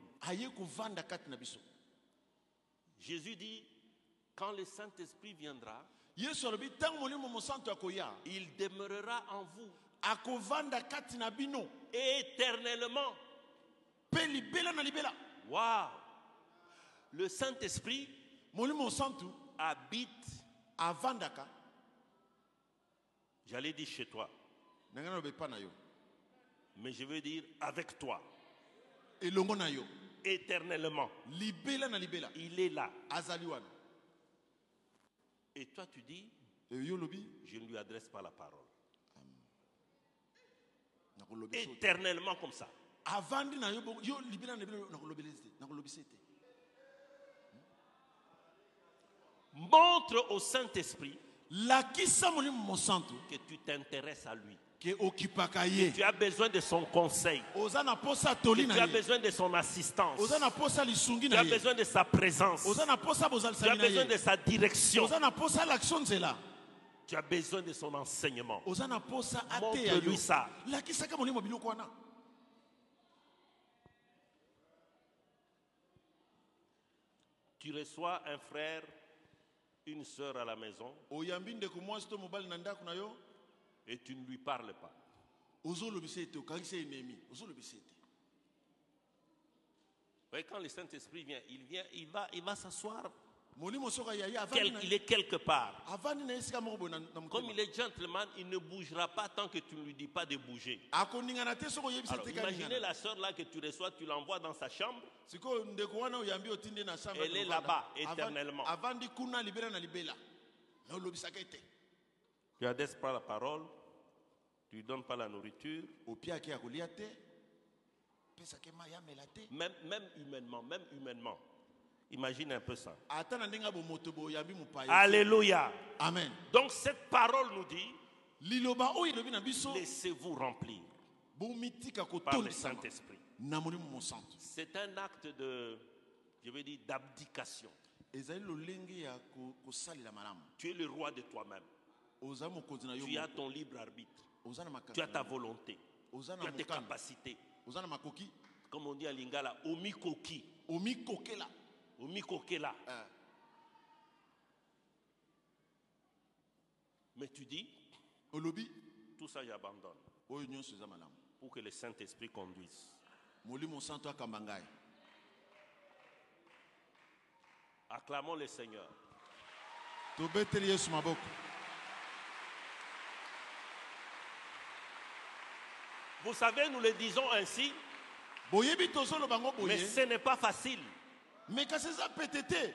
[3.01, 3.65] Jésus dit,
[4.35, 5.83] quand le Saint-Esprit viendra,
[8.27, 9.71] il demeurera en vous
[11.93, 13.15] éternellement.
[15.49, 15.89] Waouh!
[17.13, 18.09] Le Saint-Esprit
[18.53, 18.91] molimo
[20.79, 21.47] habite, avandaka
[23.47, 24.29] j'allais dire chez toi,
[26.77, 28.21] mais je veux dire avec toi,
[29.21, 29.83] elongo na yo.
[30.25, 31.09] Éternellement.
[31.31, 32.29] libela na libela.
[32.35, 32.91] Il est là.
[35.55, 36.29] Et toi, tu dis,
[36.71, 38.65] je ne lui adresse pas la parole.
[41.53, 42.69] Éternellement comme ça.
[43.05, 43.57] avandi
[49.57, 54.59] Montre au Saint-Esprit que tu t'intéresses à lui.
[54.85, 57.43] ye Tu as besoin de son conseil.
[57.55, 60.19] Que tu as besoin de son assistance.
[60.19, 62.63] Tu as besoin de sa présence.
[62.65, 65.09] Tu as besoin de sa direction.
[67.07, 68.63] Tu as besoin de son enseignement.
[68.67, 70.49] Montre-lui ça.
[77.59, 78.83] Tu reçois un frère,
[79.87, 83.17] une sœur à la maison oyambi ndeko mwasi to mobali na ndako na yo
[83.87, 84.93] et tu ne lui parles pas.
[85.65, 87.97] ozolobisa ete okangisa enemi ozolobisa ete
[90.27, 93.11] Vous voyez, quand le Saint-Esprit vient, il vient, il va, il va s'asseoir.
[94.53, 95.83] Quel- il est quelque part.
[97.31, 100.27] Comme il est gentleman, il ne bougera pas tant que tu ne lui dis pas
[100.27, 100.79] de bouger.
[102.13, 105.01] Alors, imaginez la sœur là que tu reçois, tu l'envoies dans sa chambre.
[107.25, 108.65] Elle est là-bas, éternellement.
[112.59, 113.63] Tu adresses pas la parole,
[114.69, 115.83] tu lui donnes pas la nourriture,
[119.51, 121.39] même, même humainement, même humainement.
[122.11, 122.97] Imagine un peu ça.
[124.89, 125.73] Alléluia.
[125.99, 127.91] amen Donc cette parole nous dit,
[129.75, 130.81] laissez-vous remplir
[132.25, 133.19] par le Saint-Esprit.
[134.39, 135.79] C'est un acte de,
[136.45, 137.71] je veux dire, d'abdication.
[138.13, 138.21] Tu
[140.71, 141.63] es le roi de toi-même.
[143.05, 144.25] Tu as ton libre arbitre.
[144.95, 145.79] Tu as ta volonté.
[146.11, 147.37] Tu as tes capacités.
[148.71, 150.45] Comme on dit à Lingala, omikoki.
[150.69, 151.49] omikokela
[152.89, 152.93] Eh,
[157.17, 157.67] Mais tu dis,
[158.33, 158.71] olobi
[159.19, 159.97] tout ça j'abandonne.
[161.41, 162.93] Pour que le Saint-Esprit conduise.
[167.89, 168.89] Acclamons le Seigneur.
[176.25, 177.73] Vous savez, nous le disons ainsi,
[179.67, 180.81] mais ce n'est pas facile.
[181.67, 182.73] Kasi eza pete te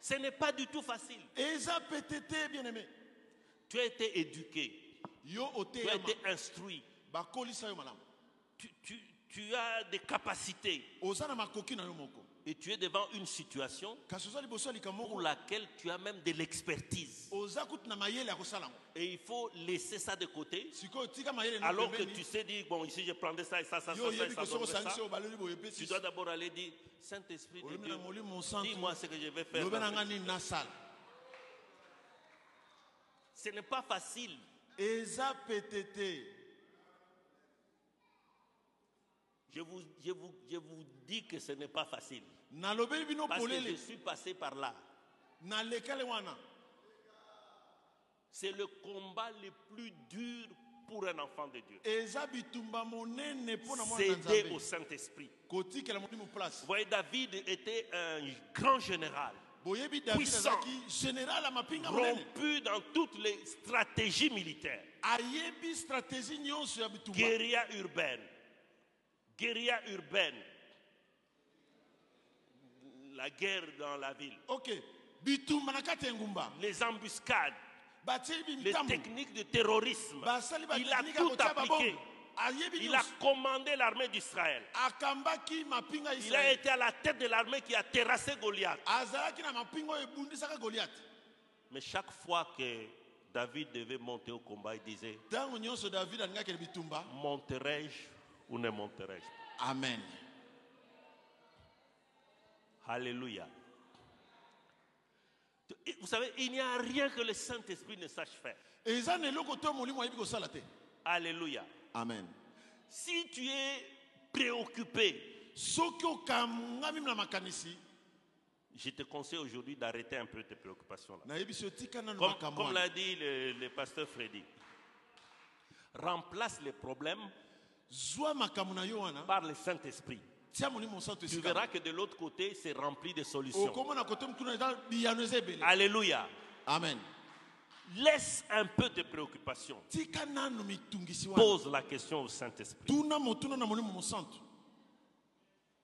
[0.00, 1.20] Ce n'est pas du tout facile.
[1.80, 2.86] pete te bien aimé
[3.68, 5.46] Tu as été éduqué, yo
[5.82, 6.82] tu as été instruit,
[8.58, 10.84] tu, tu- tu as des capacités
[12.48, 13.94] et tu es devant une situation
[14.96, 17.28] pour laquelle tu as même de l'expertise.
[18.96, 20.70] Et il faut laisser ça de côté
[21.60, 24.66] alors que tu sais dire, bon, ici je prendrai ça et ça, ça, ça, ça,
[24.66, 24.96] ça,
[25.76, 27.94] Tu dois d'abord aller dire, Saint-Esprit de Dieu,
[28.62, 29.66] dis-moi ce que je vais faire.
[33.34, 34.38] Ce n'est pas facile.
[39.54, 42.22] Je vous, je, vous, je vous dis que ce n'est pas facile.
[43.28, 44.74] Parce que je suis passé par là.
[48.30, 50.46] C'est le combat le plus dur
[50.86, 51.80] pour un enfant de Dieu.
[53.96, 55.30] Céder au Saint-Esprit.
[56.62, 58.20] Vous voyez, David était un
[58.54, 59.34] grand général,
[60.16, 60.50] Puissant.
[62.14, 64.82] rompu dans toutes les stratégies militaires.
[67.12, 68.20] Guérilla urbaine.
[69.36, 70.34] Guérilla urbaine.
[73.18, 74.38] La guerre dans la ville.
[74.46, 74.70] ok
[76.62, 77.52] Les embuscades.
[78.62, 80.24] Les techniques de terrorisme.
[80.78, 81.96] Il a tout appliqué.
[82.80, 84.62] Il a commandé l'armée d'Israël.
[86.24, 88.78] Il a été à la tête de l'armée qui a terrassé Goliath.
[91.72, 92.84] Mais chaque fois que
[93.34, 95.18] David devait monter au combat, il disait
[97.14, 97.98] Monterai-je
[98.48, 99.24] ou ne monterai-je
[99.58, 99.70] pas?
[99.70, 100.00] Amen
[102.88, 103.46] Alléluia.
[106.00, 108.56] Vous savez, il n'y a rien que le Saint-Esprit ne sache faire.
[111.04, 111.64] Alléluia.
[111.94, 112.26] amen
[112.88, 113.86] Si tu es
[114.32, 115.50] préoccupé,
[118.74, 121.16] je te conseille aujourd'hui d'arrêter un peu tes préoccupations.
[121.18, 121.24] Là.
[122.54, 124.42] Comme, l'a dit le, le pasteur Freddy,
[125.94, 127.18] remplace les problèmes
[129.26, 130.20] par le Saint-Esprit.
[130.52, 133.72] Tu verras que de l'autre côté, c'est rempli de solutions.
[135.62, 136.28] Alléluia.
[136.66, 136.98] amen.
[137.96, 138.90] Laisse un peu
[140.64, 141.42] mitungisi wana.
[141.42, 142.84] Pose la question au Saint-Esprit.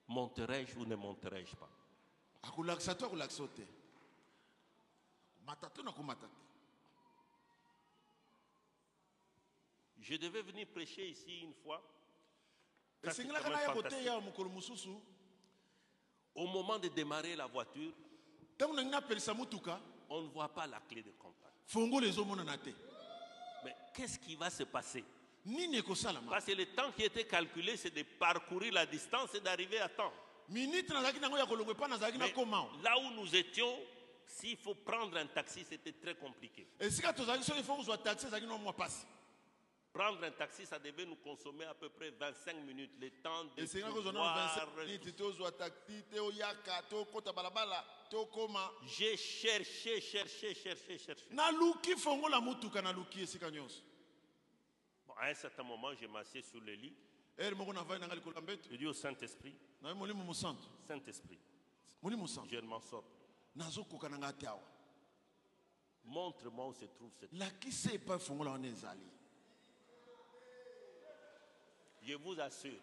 [0.07, 1.71] Monterai-je ou ne monterai-je pas?
[10.01, 11.83] Je devais venir prêcher ici une fois.
[16.35, 17.93] Au moment de démarrer la voiture,
[20.09, 21.55] on ne voit pas la clé de contact.
[23.65, 25.05] Mais qu'est-ce qui va se passer?
[26.31, 29.89] Parce que le temps qui était calculé, c'est de parcourir la distance et d'arriver à
[29.89, 30.13] temps.
[32.19, 33.79] Mais là où nous étions,
[34.27, 36.67] s'il faut prendre un taxi, c'était très compliqué.
[39.95, 43.51] Prendre un taxi, ça devait nous consommer à peu près 25 minutes, le temps de
[43.51, 44.57] pouvoir...
[44.57, 51.27] 25 miniti tozwa taxi te oyaka tokota balabala tokoma J'ai cherché, cherché, cherché, cherché.
[55.07, 56.97] Bon, à un certain moment, je m'assieds sur le lit.
[58.41, 58.69] mbeto.
[58.73, 59.55] Je dis au Saint-Esprit,
[60.89, 61.39] Saint-Esprit,
[62.03, 63.05] je ne m'en sors.
[66.05, 67.33] Montre-moi où se trouve cette...
[72.07, 72.79] Je vous assure,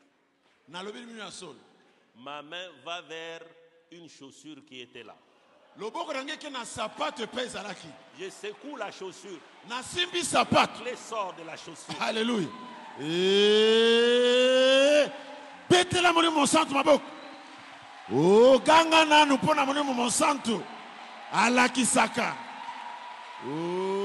[2.18, 3.42] ma main va vers
[3.92, 5.16] une chaussure qui était là.
[8.20, 9.40] Je secoue la chaussure.
[10.84, 11.96] Les sort de la chaussure.
[12.00, 12.48] halleluya
[13.00, 13.06] Eh,
[15.70, 17.02] betela molimo mosantu maboko
[18.12, 20.62] oganga nanu mpo na molimo mosantu
[21.32, 22.36] alakisaka.
[23.48, 24.01] Oh.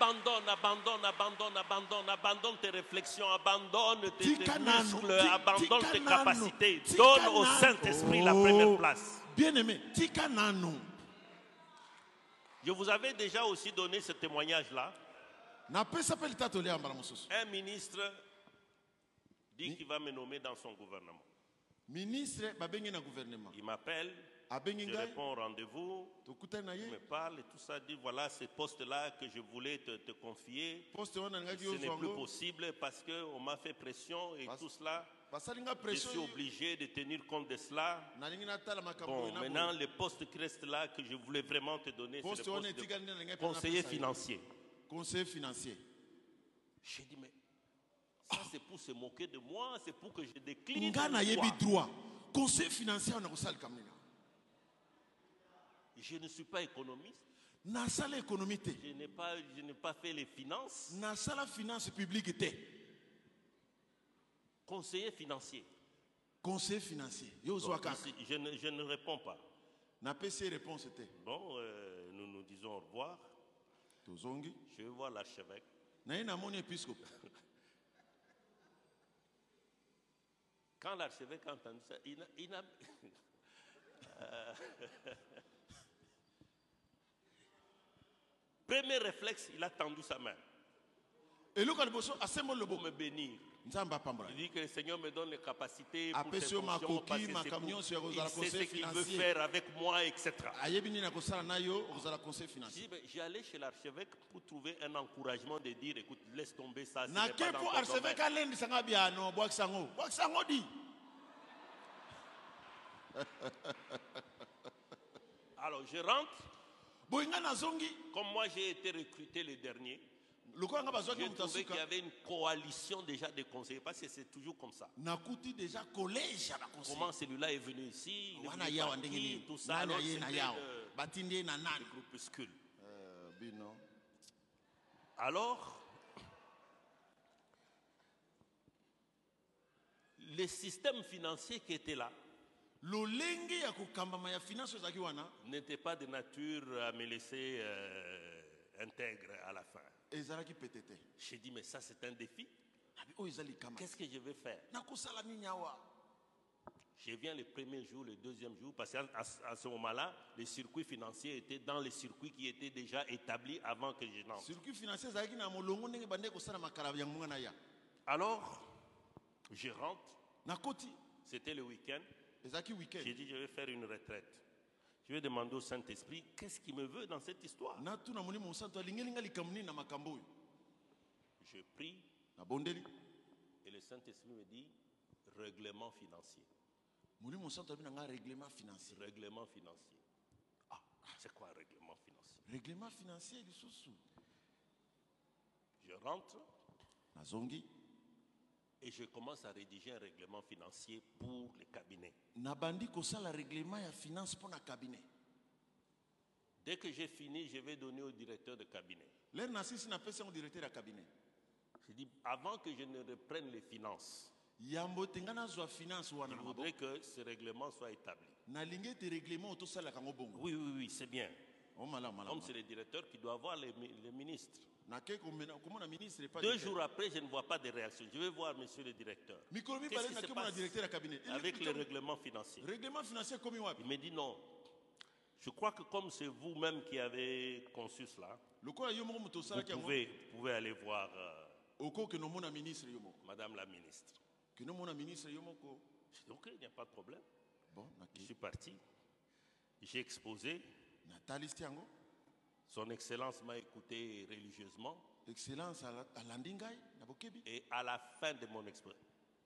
[0.00, 6.82] Abandonne, abandonne, abandonne, abandonne, abandonne tes réflexions, abandonne tes, tes muscles, abandonne tes capacités.
[6.96, 7.44] Donne au.
[7.44, 8.42] Saint-Esprit la Oh.
[8.42, 9.20] première place.
[9.36, 9.80] bien-aimé
[12.64, 14.92] Je vous avais déjà aussi donné ce témoignage-là.
[15.70, 18.12] Un ministre
[19.56, 21.20] dit qu'il va me nommer dans son gouvernement.
[21.88, 24.14] ministre na gouvernement Il m'appelle,
[24.50, 29.26] je réponds au rendez-vous, ye me parle et tout ça, dit voilà ce poste-là que
[29.28, 30.84] je voulais te, te confier.
[31.04, 35.04] Ce n'est plus possible parce qu'on m'a fait pression et tout cela.
[35.32, 38.00] Je suis obligé de tenir compte de cela.
[39.06, 42.44] Bon, maintenant, le poste qui reste là que je voulais vraiment te donner, c'est le
[42.44, 44.40] poste de conseiller financier.
[44.88, 45.76] conseiller financier
[46.84, 47.30] J'ai dit, mais
[48.30, 50.92] ça c'est pour se moquer de moi, c'est pour que je décline.
[52.32, 53.93] conseiller financier kosalika mnina
[55.96, 57.16] Je ne suis pas économiste,
[57.64, 60.92] nasala économie te je n'ai pas, je n'ai pas fait les finances.
[60.94, 62.44] nasala finance publique te
[64.66, 65.64] Conseiller financier.
[66.42, 69.38] conseiller financier yo ozwa kaka je, ne, je ne réponds pas.
[70.02, 73.18] napesi réponse te Bon, euh, nous nous disons au revoir.
[74.04, 75.64] tozongi Je vais voir l'archevêque.
[76.06, 76.98] na ye namoni épiscope
[80.80, 82.26] Quand l'archevêque a entendu ça, il n'a.
[82.36, 82.64] il n'a-
[84.20, 84.54] Euh,
[88.66, 90.34] Premier réflexe, il a tendu sa main
[92.20, 93.30] asemboli pour me bénir.
[94.30, 96.40] Il dit que le Seigneur me donne les capacités pour ces
[96.80, 96.88] fonctions,
[98.10, 100.32] il sait ce qu'il veut faire avec moi, etc.
[103.06, 107.06] J'ai allé chez l'archevêque pour trouver un encouragement de dire, écoute, laisse tomber ça.
[107.36, 108.12] pas dans ton domaine.
[115.58, 116.42] Alors je rentre,
[118.12, 120.00] comme moi j'ai été recruté le dernier,
[121.16, 124.72] j'ai trouvé qu'il y avait une coalition déjà de conseillers, parce que c'est toujours comme
[124.72, 124.88] ça.
[126.94, 128.38] Comment celui-là est venu ici,
[128.68, 129.78] il est venu tout ça.
[129.78, 130.00] Alors
[130.36, 130.90] yawa le-
[131.90, 132.50] groupuscule.
[133.40, 133.74] bino
[135.18, 135.80] Alors,
[140.18, 142.10] le système financier qui était là
[145.46, 148.42] n'était pas de nature à me laisser euh,
[148.80, 149.80] intègre à la fin.
[151.18, 152.46] J'ai dit, mais ça c'est un défi.
[153.42, 154.60] likama Qu'est-ce que je vais faire?
[156.98, 161.38] Je viens le premier jour, le deuxième jour, parce qu'à ce moment-là, les circuits financiers
[161.38, 164.44] étaient dans les circuits qui étaient déjà établis avant que je n'entre.
[164.44, 165.08] circuit financier
[168.06, 168.60] Alors,
[169.50, 170.02] je rentre,
[171.24, 172.02] c'était le weekend
[173.02, 174.30] j'ai dit, je vais faire une retraite.
[175.08, 177.80] Je vais demander au Saint-Esprit, qu'est-ce qu'il me veut dans cette histoire?
[181.42, 181.96] Je prie.
[183.66, 184.66] Et le Saint-Esprit me dit,
[185.36, 186.42] règlement financier.
[188.06, 188.96] règlement financier.
[188.98, 189.98] Règlement financier.
[190.70, 190.80] Ah,
[191.18, 192.40] c'est quoi un règlement financier?
[192.50, 193.94] Règlement financier lisusu
[195.86, 196.36] Je rentre.
[197.16, 197.64] Nazongi
[198.84, 202.12] et je commence à rédiger un règlement financier pour les cabinets.
[202.36, 205.00] nabandi kosala règlement ya finance na cabinet
[206.66, 209.06] Dès que j'ai fini, je vais donner au directeur de cabinet.
[209.50, 211.04] nasisi napesi yango directeur ya cabinet
[211.86, 214.30] Je dis, avant que je ne reprenne les finances,
[214.60, 215.06] yambo
[215.68, 218.28] finance je wana na voudrais que ce règlement soit établi.
[219.08, 219.54] règlement
[220.12, 221.28] bongo Oui, oui, oui, c'est bien.
[221.78, 223.72] o malamu Comme c'est le directeur qui doit voir les
[224.12, 224.60] ministres.
[226.42, 228.06] Deux jours après, je ne vois pas de réaction.
[228.12, 229.38] Je vais voir monsieur le directeur.
[229.88, 230.54] Qu'est-ce qui se passe
[231.32, 232.62] avec le règlement financier.
[233.80, 234.36] Il me dit non.
[235.40, 238.38] Je crois que comme c'est vous-même qui avez conçu cela,
[239.54, 241.44] vous pouvez, vous pouvez aller voir euh,
[243.26, 244.14] Madame la ministre.
[246.12, 247.20] Je dis, ok, il n'y a pas de problème.
[247.74, 248.74] bon Je suis parti.
[249.82, 250.62] J'ai exposé.
[252.68, 254.96] Son Excellence m'a écouté religieusement.
[255.26, 258.96] excellence ala- alandi ngai na bokebi Et à la fin de mon exposé,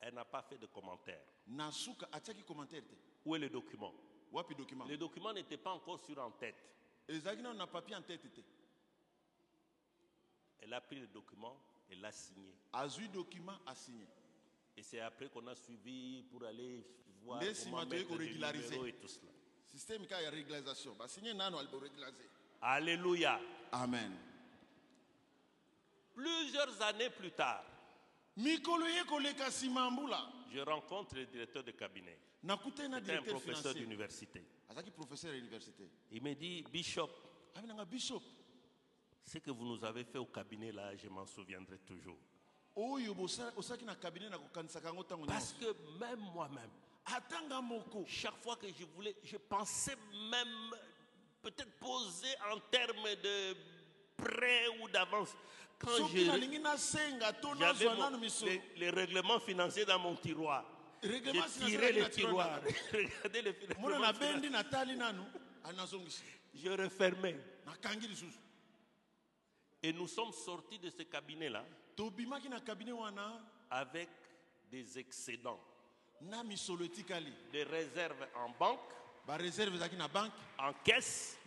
[0.00, 1.20] elle n'a pas fait de commentaire.
[1.46, 2.82] na suka atiaki commentaire
[3.24, 3.92] Où est le document?
[4.32, 4.84] Wapi document?
[4.86, 6.56] Le document n'était pas encore sur en tête.
[7.08, 8.40] ezalaki nano na papier en tête te
[10.60, 11.56] Elle a pris le document
[11.90, 12.52] et l'a signé.
[12.72, 14.06] azwi document asigne
[14.76, 16.84] Et c'est après qu'on a suivi pour aller
[17.22, 19.32] voir nsima comment mettre et tout cela.
[19.64, 22.30] systeme kaka ya régularisation basinye nano aliborégularize
[22.60, 23.40] Alléluia.
[23.72, 24.12] amen
[26.14, 27.64] Plusieurs années plus tard,
[28.36, 32.18] je rencontre le directeur de cabinet.
[32.42, 34.44] C'était un professeur d'université.
[36.10, 37.10] Il me dit, Bishop,
[37.54, 38.22] abinanga bishop
[39.28, 42.16] ce que vous nous avez fait au cabinet là, je m'en souviendrai toujours.
[45.26, 45.66] Parce que
[45.98, 46.70] même moi-même,
[48.06, 49.96] chaque fois que je voulais, je pensais
[50.30, 50.70] même
[51.42, 53.56] peut-être poser en termes de
[54.16, 55.34] prêt ou d'avance.
[55.78, 56.08] Quand
[58.18, 60.64] miso les, les règlements financiers dans mon tiroir.
[61.02, 61.20] J'ai
[61.64, 62.60] tiré les tiroir.
[62.60, 62.60] tiroirs.
[62.92, 63.88] Regardez les règlements.
[66.54, 67.36] Je refermais.
[69.82, 71.64] Et nous sommes sortis de ce cabinet-là
[73.70, 74.08] avec
[74.70, 75.60] des excédents,
[77.52, 78.80] des réserves en banque,
[80.58, 81.38] en caisse,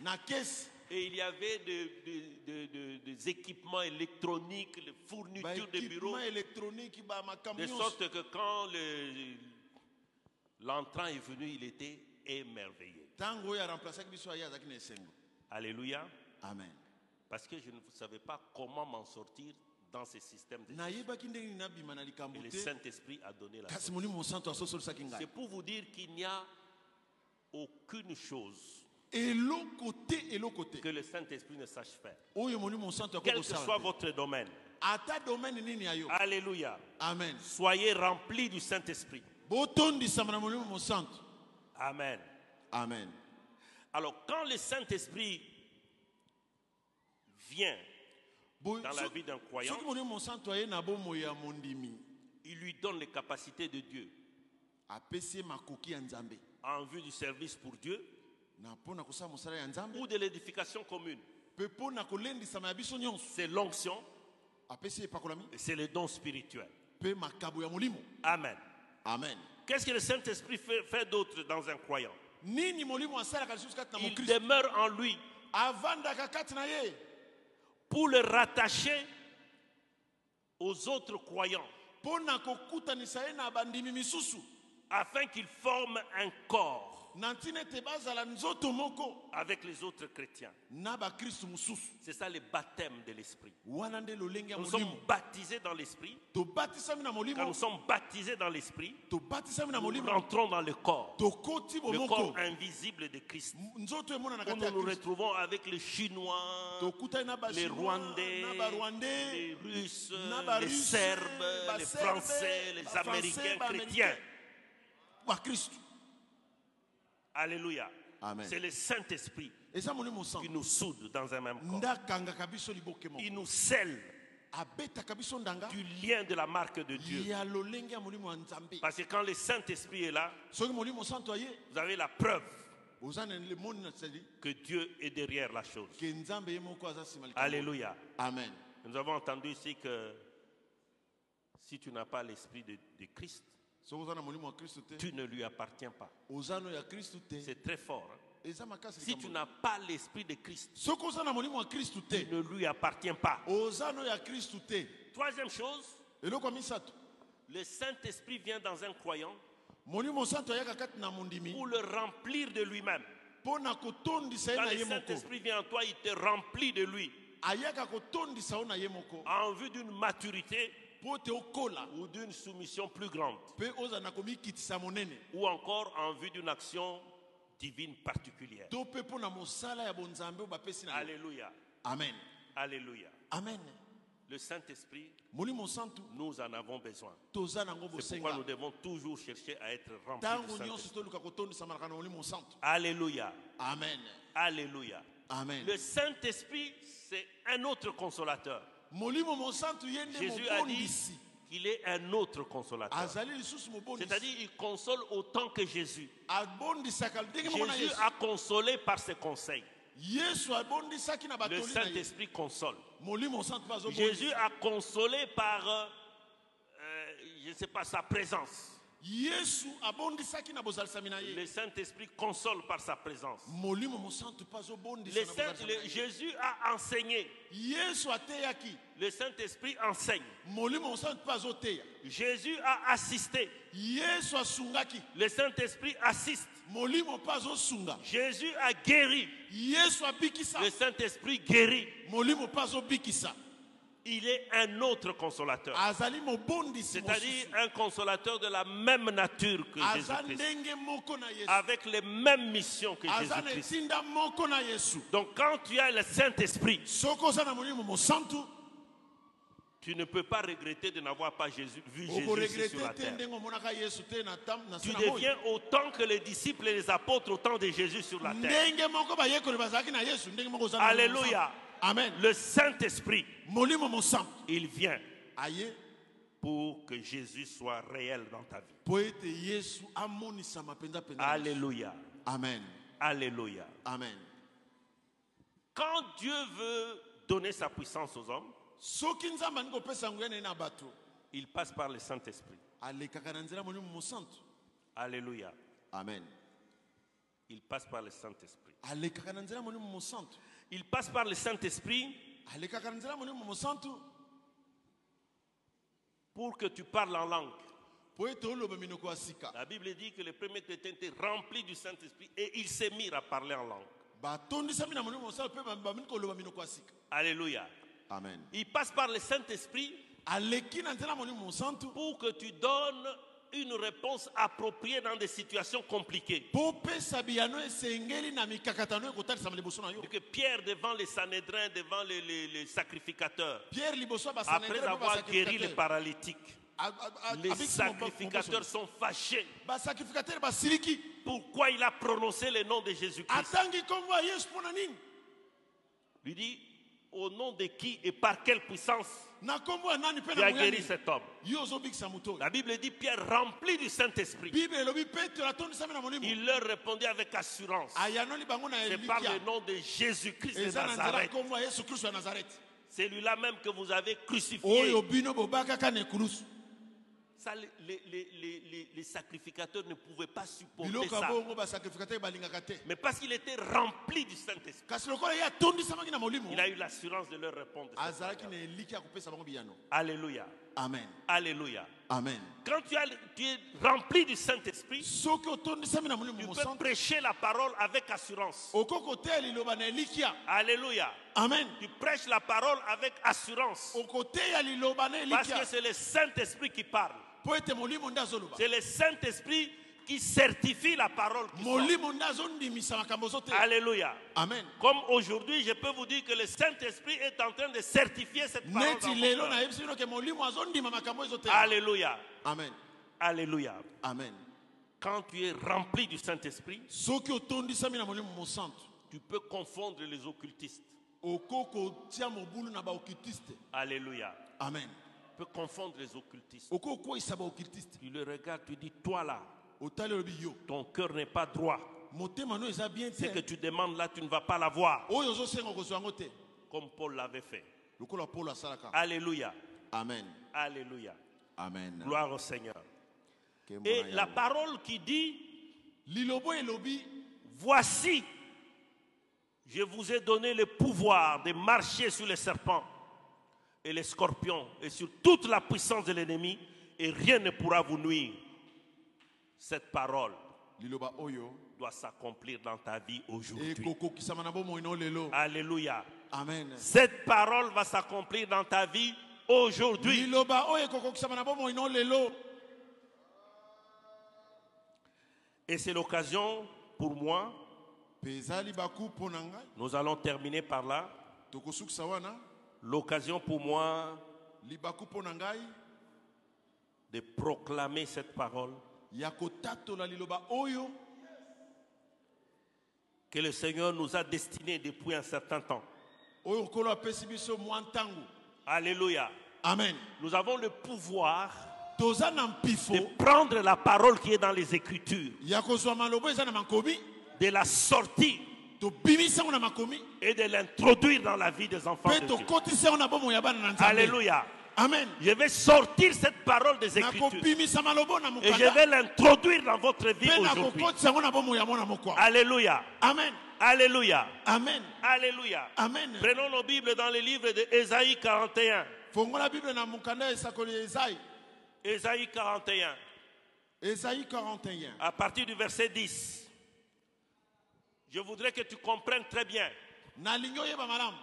[0.90, 6.12] et il y avait de- de- de- de- des équipements électroniques, les fournitures de bureaux,
[7.54, 9.34] de sorte que quand le-
[10.60, 13.08] l'entrant est venu, il était émerveillé.
[15.50, 16.06] Alléluia.
[16.42, 16.70] amen.
[17.28, 19.54] Parce que je ne savais pas comment m'en sortir
[19.92, 20.64] dans ce système.
[20.66, 20.72] De...
[22.34, 22.56] Et le te.
[22.58, 23.68] Saint-Esprit a donné la
[25.18, 26.44] C'est pour vous dire qu'il n'y a
[27.52, 28.58] aucune chose
[30.80, 32.16] que le Saint-Esprit ne sache faire.
[33.22, 34.48] Quel que soit votre domaine.
[36.10, 36.78] Alléluia.
[36.98, 39.22] amen Soyez remplis du Saint-Esprit.
[41.76, 42.18] Amen.
[42.72, 43.10] amen
[43.92, 45.42] Alors, quand le Saint-Esprit
[47.50, 47.76] vient
[48.82, 49.74] dans la vie d'un croyant,
[52.44, 54.10] il lui donne les capacités de Dieu
[56.64, 58.04] en vue du service pour Dieu
[59.98, 61.18] ou de l'édification commune.
[63.18, 64.02] C'est l'onction
[65.02, 66.68] epakolami et c'est le don spirituel.
[68.22, 68.56] Amen.
[69.04, 69.36] amen.
[69.66, 72.12] Qu'est-ce que le Saint-Esprit fait, fait d'autre dans un croyant?
[74.00, 75.16] Il demeure en lui.
[77.88, 79.06] Pour le rattacher
[80.58, 81.66] aux autres croyants
[84.92, 86.92] afin qu'ils forment un corps
[89.34, 90.50] avec les autres chrétiens.
[92.00, 93.52] C'est ça le baptême de l'esprit.
[93.66, 96.16] Nous sommes baptisés dans l'esprit.
[96.34, 99.20] Quand nous sommes baptisés dans l'esprit, nous
[100.06, 103.56] rentrons dans le corps, le corps invisible de Christ.
[103.58, 106.80] Où nous nous retrouvons avec les Chinois,
[107.52, 108.42] les Rwandais,
[109.32, 110.12] les Russes,
[110.60, 111.44] les Serbes,
[111.78, 114.16] les Français, les Américains baaméricain,
[117.34, 117.90] Alléluia.
[118.20, 118.46] Amen.
[118.48, 119.50] C'est le Saint-Esprit
[120.42, 121.80] qui nous soude dans un même corps.
[123.20, 123.98] Il nous scelle
[125.70, 127.22] du lien de la marque de Dieu.
[128.80, 130.30] Parce que quand le Saint-Esprit est là,
[131.70, 132.42] vous avez la preuve
[134.40, 135.88] que Dieu est derrière la chose.
[137.34, 137.96] Alléluia.
[138.18, 138.52] amen
[138.84, 140.14] Nous avons entendu ici que
[141.62, 143.42] si tu n'as pas l'esprit de, de Christ,
[144.98, 146.08] tu ne lui appartiens pas.
[147.44, 148.08] C'est très fort.
[148.12, 148.18] hein.
[149.00, 150.70] Si tu n'as pas l'esprit de Christ,
[152.08, 153.40] tu ne lui appartiens pas.
[155.12, 155.96] Troisième chose,
[157.48, 159.34] le Saint-Esprit vient dans un croyant
[161.52, 163.02] pour le remplir de lui-même.
[164.56, 167.10] Quand le Saint-Esprit vient en toi, il te remplit de lui
[169.26, 170.72] en vue d'une maturité
[171.96, 173.36] ou d'une soumission plus grande
[175.34, 177.00] ou encore en vue d'une action
[177.58, 178.68] divine particulière.
[180.94, 181.52] Alléluia.
[181.84, 182.14] amen
[182.56, 183.08] Alléluia.
[183.30, 183.58] amen
[184.28, 185.10] Le Saint-Esprit,
[186.14, 187.12] nous en avons besoin.
[188.00, 190.88] C'est pourquoi nous devons toujours chercher à être remplis du santu
[192.62, 193.32] Alléluia.
[193.58, 194.00] amen
[194.34, 195.02] Alléluia.
[195.28, 198.62] amen Le Saint-Esprit, c'est un autre consolateur.
[200.18, 201.18] Jésus a dit
[201.50, 202.98] qu'il est un autre consolateur.
[203.98, 206.08] C'est-à-dire, il console autant que Jésus.
[207.78, 209.64] Jésus a consolé par ses conseils.
[211.48, 212.76] Le Saint-Esprit console.
[213.94, 215.86] Jésus a consolé par, euh,
[216.80, 217.12] euh,
[217.44, 218.71] je ne sais pas, sa présence.
[221.34, 223.40] Le Saint-Esprit console par sa présence.
[225.12, 225.88] Le Saint- le-.
[225.88, 227.26] Jésus a enseigné.
[229.00, 230.22] Le Saint-Esprit enseigne.
[232.04, 233.48] Jésus a assisté.
[235.16, 236.48] Le Saint-Esprit assiste.
[238.04, 239.28] Jésus a guéri.
[240.60, 241.88] Le Saint-Esprit guérit.
[244.04, 245.76] Il est un autre consolateur.
[246.82, 250.66] C'est-à-dire un consolateur de la même nature que Jésus-Christ.
[251.46, 253.90] Avec les mêmes missions que Jésus-Christ.
[255.12, 256.80] Donc quand tu as le Saint-Esprit,
[259.80, 263.16] tu ne peux pas regretter de n'avoir pas Jésus, vu Jésus sur la te terre.
[264.80, 268.32] Tu deviens autant que les disciples et les apôtres au temps de Jésus sur la
[268.34, 268.64] terre.
[270.80, 271.52] Alléluia.
[271.82, 273.24] Amen Le Saint-Esprit,
[274.48, 274.98] il vient
[276.40, 278.74] pour que Jésus soit réel dans ta vie.
[281.20, 281.94] Alléluia.
[282.26, 282.62] amen
[283.00, 283.66] Alléluia.
[283.84, 284.16] amen
[285.74, 288.52] Quand Dieu veut donner sa puissance aux hommes,
[291.32, 292.58] il passe par le Saint-Esprit.
[294.96, 295.52] Alléluia.
[295.92, 296.22] amen
[297.48, 298.74] Il passe par le Saint-Esprit.
[300.72, 302.16] Il passe par le Saint-Esprit
[303.44, 303.88] mosantu
[306.32, 307.50] pour que tu parles en langue.
[308.18, 313.10] La Bible dit que le premier chrétien était rempli du Saint-Esprit et il s'est mis
[313.10, 313.84] à parler en langue.
[314.22, 314.38] ya
[316.66, 317.68] sika Alléluia.
[318.08, 319.94] amen Il passe par le Saint-Esprit
[321.36, 323.08] mosantu pour que tu donnes
[323.54, 326.48] une réponse appropriée dans des situations compliquées.
[330.08, 333.92] Que Pierre devant les Sanhédrins, devant les, les- les sacrificateurs, pierre
[334.56, 336.36] après avoir guéri les paralytiques,
[337.42, 339.46] les sacrificateurs sont fâchés.
[341.24, 343.38] Pourquoi il a prononcé le nom de Jésus-Christ?
[346.24, 346.58] Lui dit
[347.12, 349.06] au nom de qui et par quelle puissance?
[349.42, 351.22] Na as guéri cet homme.
[352.38, 354.52] La Bible dit Pierre rempli du Saint-Esprit.
[354.54, 357.92] Il leur répondit avec assurance.
[357.96, 362.60] C'est par le nom de Jésus-Christ de Nazareth.
[362.90, 364.60] Celui-là même que vous avez crucifié.
[364.70, 366.44] oyo bino bobakaka na ekulusu
[367.42, 371.26] Ça, les, les- les- les- les- les sacrificateurs ne pouvaient pas supporter ça.
[372.86, 374.84] Mais parce qu'il était rempli du Saint-Esprit,
[376.52, 377.90] il a eu l'assurance de leur répondre.
[379.90, 380.46] Alléluia.
[380.76, 381.84] amen Alléluia.
[382.08, 385.02] amen Quand tu, as, tu es rempli du Saint-Esprit,
[386.38, 388.70] tu peux prêcher la parole avec assurance.
[390.46, 391.12] Alléluia.
[391.34, 393.94] amen Tu prêches la parole avec assurance.
[395.30, 397.16] Parce que c'est le Saint-Esprit qui parle.
[398.56, 399.70] C'est le Saint-Esprit
[400.06, 401.86] qui certifie la parole qui sort.
[403.56, 404.14] Alléluia.
[404.34, 408.48] amen Comme aujourd'hui, je peux vous dire que le Saint-Esprit est en train de certifier
[408.48, 408.88] cette parole.
[411.52, 412.18] Alléluia.
[412.44, 412.72] amen
[413.20, 413.74] Alléluia.
[414.02, 414.34] amen
[415.00, 416.82] Quand tu es rempli du Saint-Esprit,
[419.10, 420.82] tu peux confondre les occultistes.
[423.72, 424.34] Alléluia.
[424.58, 424.88] amen
[425.32, 426.68] Tu peux confondre les occultistes.
[428.00, 429.42] Tu le regardes, tu dis, toi là,
[430.66, 431.78] ton cœur n'est pas droit.
[432.14, 435.06] Ce que tu demandes là, tu ne vas pas l'avoir.
[435.08, 436.24] te
[436.70, 437.64] Comme Paul l'avait fait.
[438.92, 439.54] Alléluia.
[439.90, 441.14] amen Alléluia.
[441.56, 442.76] amen Gloire au Seigneur.
[443.84, 445.40] Et la parole qui dit,
[447.56, 448.22] voici,
[449.66, 452.84] je vous ai donné le pouvoir de marcher sur les serpents
[453.84, 456.58] et les scorpions et sur toute la puissance de l'ennemi
[456.98, 458.32] et rien ne pourra vous nuire.
[459.58, 460.32] Cette parole
[461.78, 463.74] doit s'accomplir dans ta vie aujourd'hui.
[465.32, 466.04] Alléluia.
[466.30, 469.14] amen Cette parole va s'accomplir dans ta vie
[469.48, 470.30] aujourd'hui.
[475.68, 476.66] Et c'est l'occasion
[476.98, 477.52] pour moi,
[479.76, 481.08] nous allons terminer par là,
[482.82, 484.18] l'occasion pour moi
[487.12, 488.72] de proclamer cette parole.
[493.30, 495.82] que le Seigneur nous a destinée depuis un certain temps.
[498.66, 499.30] Alléluia.
[499.62, 499.94] amen.
[500.20, 501.50] Nous avons le pouvoir
[501.98, 505.32] de prendre la parole qui est dans les Écritures,
[507.40, 508.38] de la sortir
[510.20, 512.46] et de l'introduire dans la vie des enfants de Dieu.
[513.78, 514.44] Alléluia.
[514.76, 520.30] amen Je vais sortir cette parole des Écritures et je vais l'introduire dans votre vie
[520.38, 520.84] aujourd'hui.
[522.16, 522.82] Alléluia.
[523.00, 524.26] amen Alléluia.
[524.44, 525.68] amen Alléluia.
[525.76, 528.84] amen Prenons nos Bibles dans le livre de Ésaïe 41.
[529.12, 531.16] fongola bible na mokanda ya esakoli ya ezai
[531.84, 532.96] Ésaïe 41,
[533.82, 536.41] ezai 41 à partir du verset 10.
[538.12, 539.68] Je voudrais que tu comprennes très bien.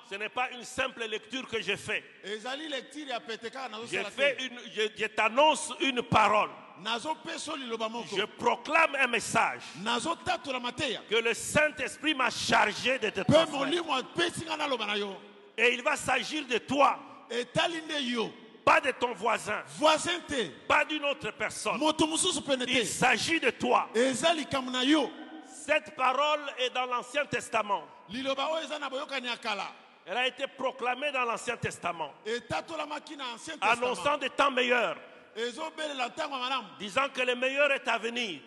[0.10, 2.04] Ce n'est pas une simple lecture que je fais.
[2.26, 6.50] Je, nazosala fais te une, je, je t'annonce une parole.
[8.18, 9.62] Je proclame un message
[11.10, 13.68] que le Saint-Esprit m'a chargé de te transmettre.
[15.58, 16.98] Et il va s'agir de toi,
[18.66, 19.62] pas de ton voisin,
[20.68, 21.80] pas d'une autre personne.
[22.68, 23.90] Il s'agit de toi.
[25.70, 27.84] Cette parole est dans l'Ancien Testament.
[28.12, 32.12] Elle a été proclamée dans l'Ancien Testament,
[33.62, 34.98] annonçant des temps meilleurs,
[36.80, 38.42] disant que le meilleur est à venir.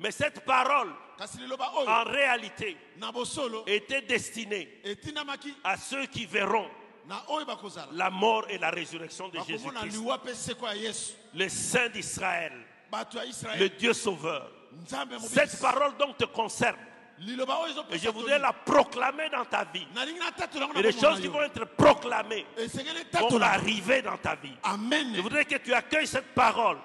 [0.00, 0.92] Mais cette parole,
[1.86, 2.76] en réalité,
[3.68, 4.82] était destinée
[5.62, 6.68] à ceux qui verront
[7.92, 12.54] la mort et la résurrection de Jésus-Christ, le Saint d'Israël,
[13.56, 14.50] le Dieu sauveur.
[15.28, 16.76] Cette parole donc te concerne.
[17.92, 19.86] Et je voudrais la proclamer dans ta vie.
[20.76, 22.44] Et les choses qui vont être proclamées
[23.20, 24.54] vont arriver dans ta vie.
[25.14, 26.78] Je voudrais que tu accueilles cette parole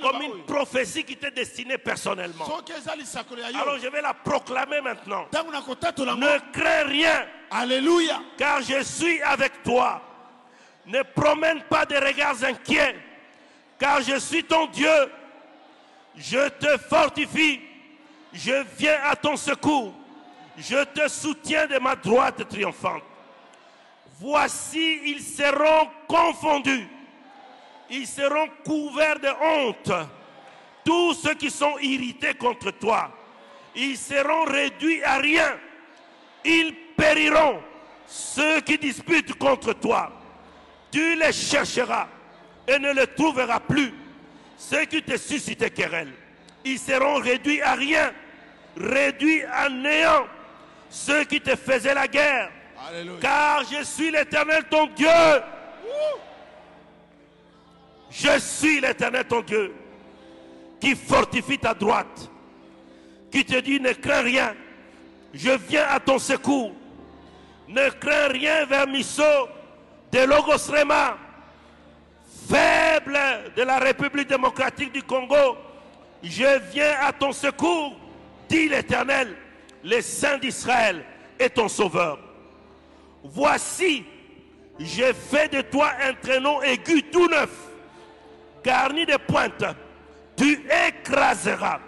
[0.00, 2.46] comme une prophétie qui t'est destinée personnellement.
[2.46, 5.26] Alors je vais la proclamer maintenant.
[5.32, 7.26] Ne crains rien,
[8.38, 10.00] car je suis avec toi.
[10.86, 12.96] Ne promène pas de regards inquiets,
[13.78, 14.88] car je suis ton Dieu.
[16.16, 17.60] Je te fortifie.
[18.32, 19.94] Je viens à ton secours.
[20.56, 23.02] Je te soutiens de ma droite triomphante.
[24.20, 26.86] Voici, ils seront confondus.
[27.90, 29.92] Ils seront couverts de honte.
[30.84, 33.10] Tous ceux qui sont irrités contre toi,
[33.74, 35.56] ils seront réduits à rien.
[36.44, 37.60] Ils périront.
[38.06, 40.12] Ceux qui disputent contre toi,
[40.90, 42.08] tu les chercheras
[42.68, 43.94] et ne les trouveras plus.
[44.70, 46.12] Ceux qui te suscitaient querelle,
[46.64, 48.12] ils seront réduits à rien,
[48.76, 50.26] réduits à néant.
[50.88, 52.50] Ceux qui te faisaient la guerre,
[53.20, 55.08] car je suis l'éternel ton Dieu.
[58.10, 59.74] Je suis l'éternel ton Dieu
[60.80, 62.30] qui fortifie ta droite,
[63.30, 64.54] qui te dit ne crains rien,
[65.34, 66.72] je viens à ton secours.
[67.68, 69.22] Ne crains rien vers Misso
[70.12, 71.16] de Logos Rema,
[72.48, 73.18] faible
[73.56, 75.56] de la République démocratique du Congo.
[76.22, 77.96] Je viens à ton secours,
[78.48, 79.36] dit l'Éternel,
[79.84, 81.04] le Saint d'Israël
[81.38, 82.18] est ton sauveur.
[83.24, 84.04] Voici,
[84.78, 87.50] j'ai fait de toi un traîneau aigu tout neuf,
[88.64, 89.64] garni de pointes.
[90.36, 91.80] Tu écraseras,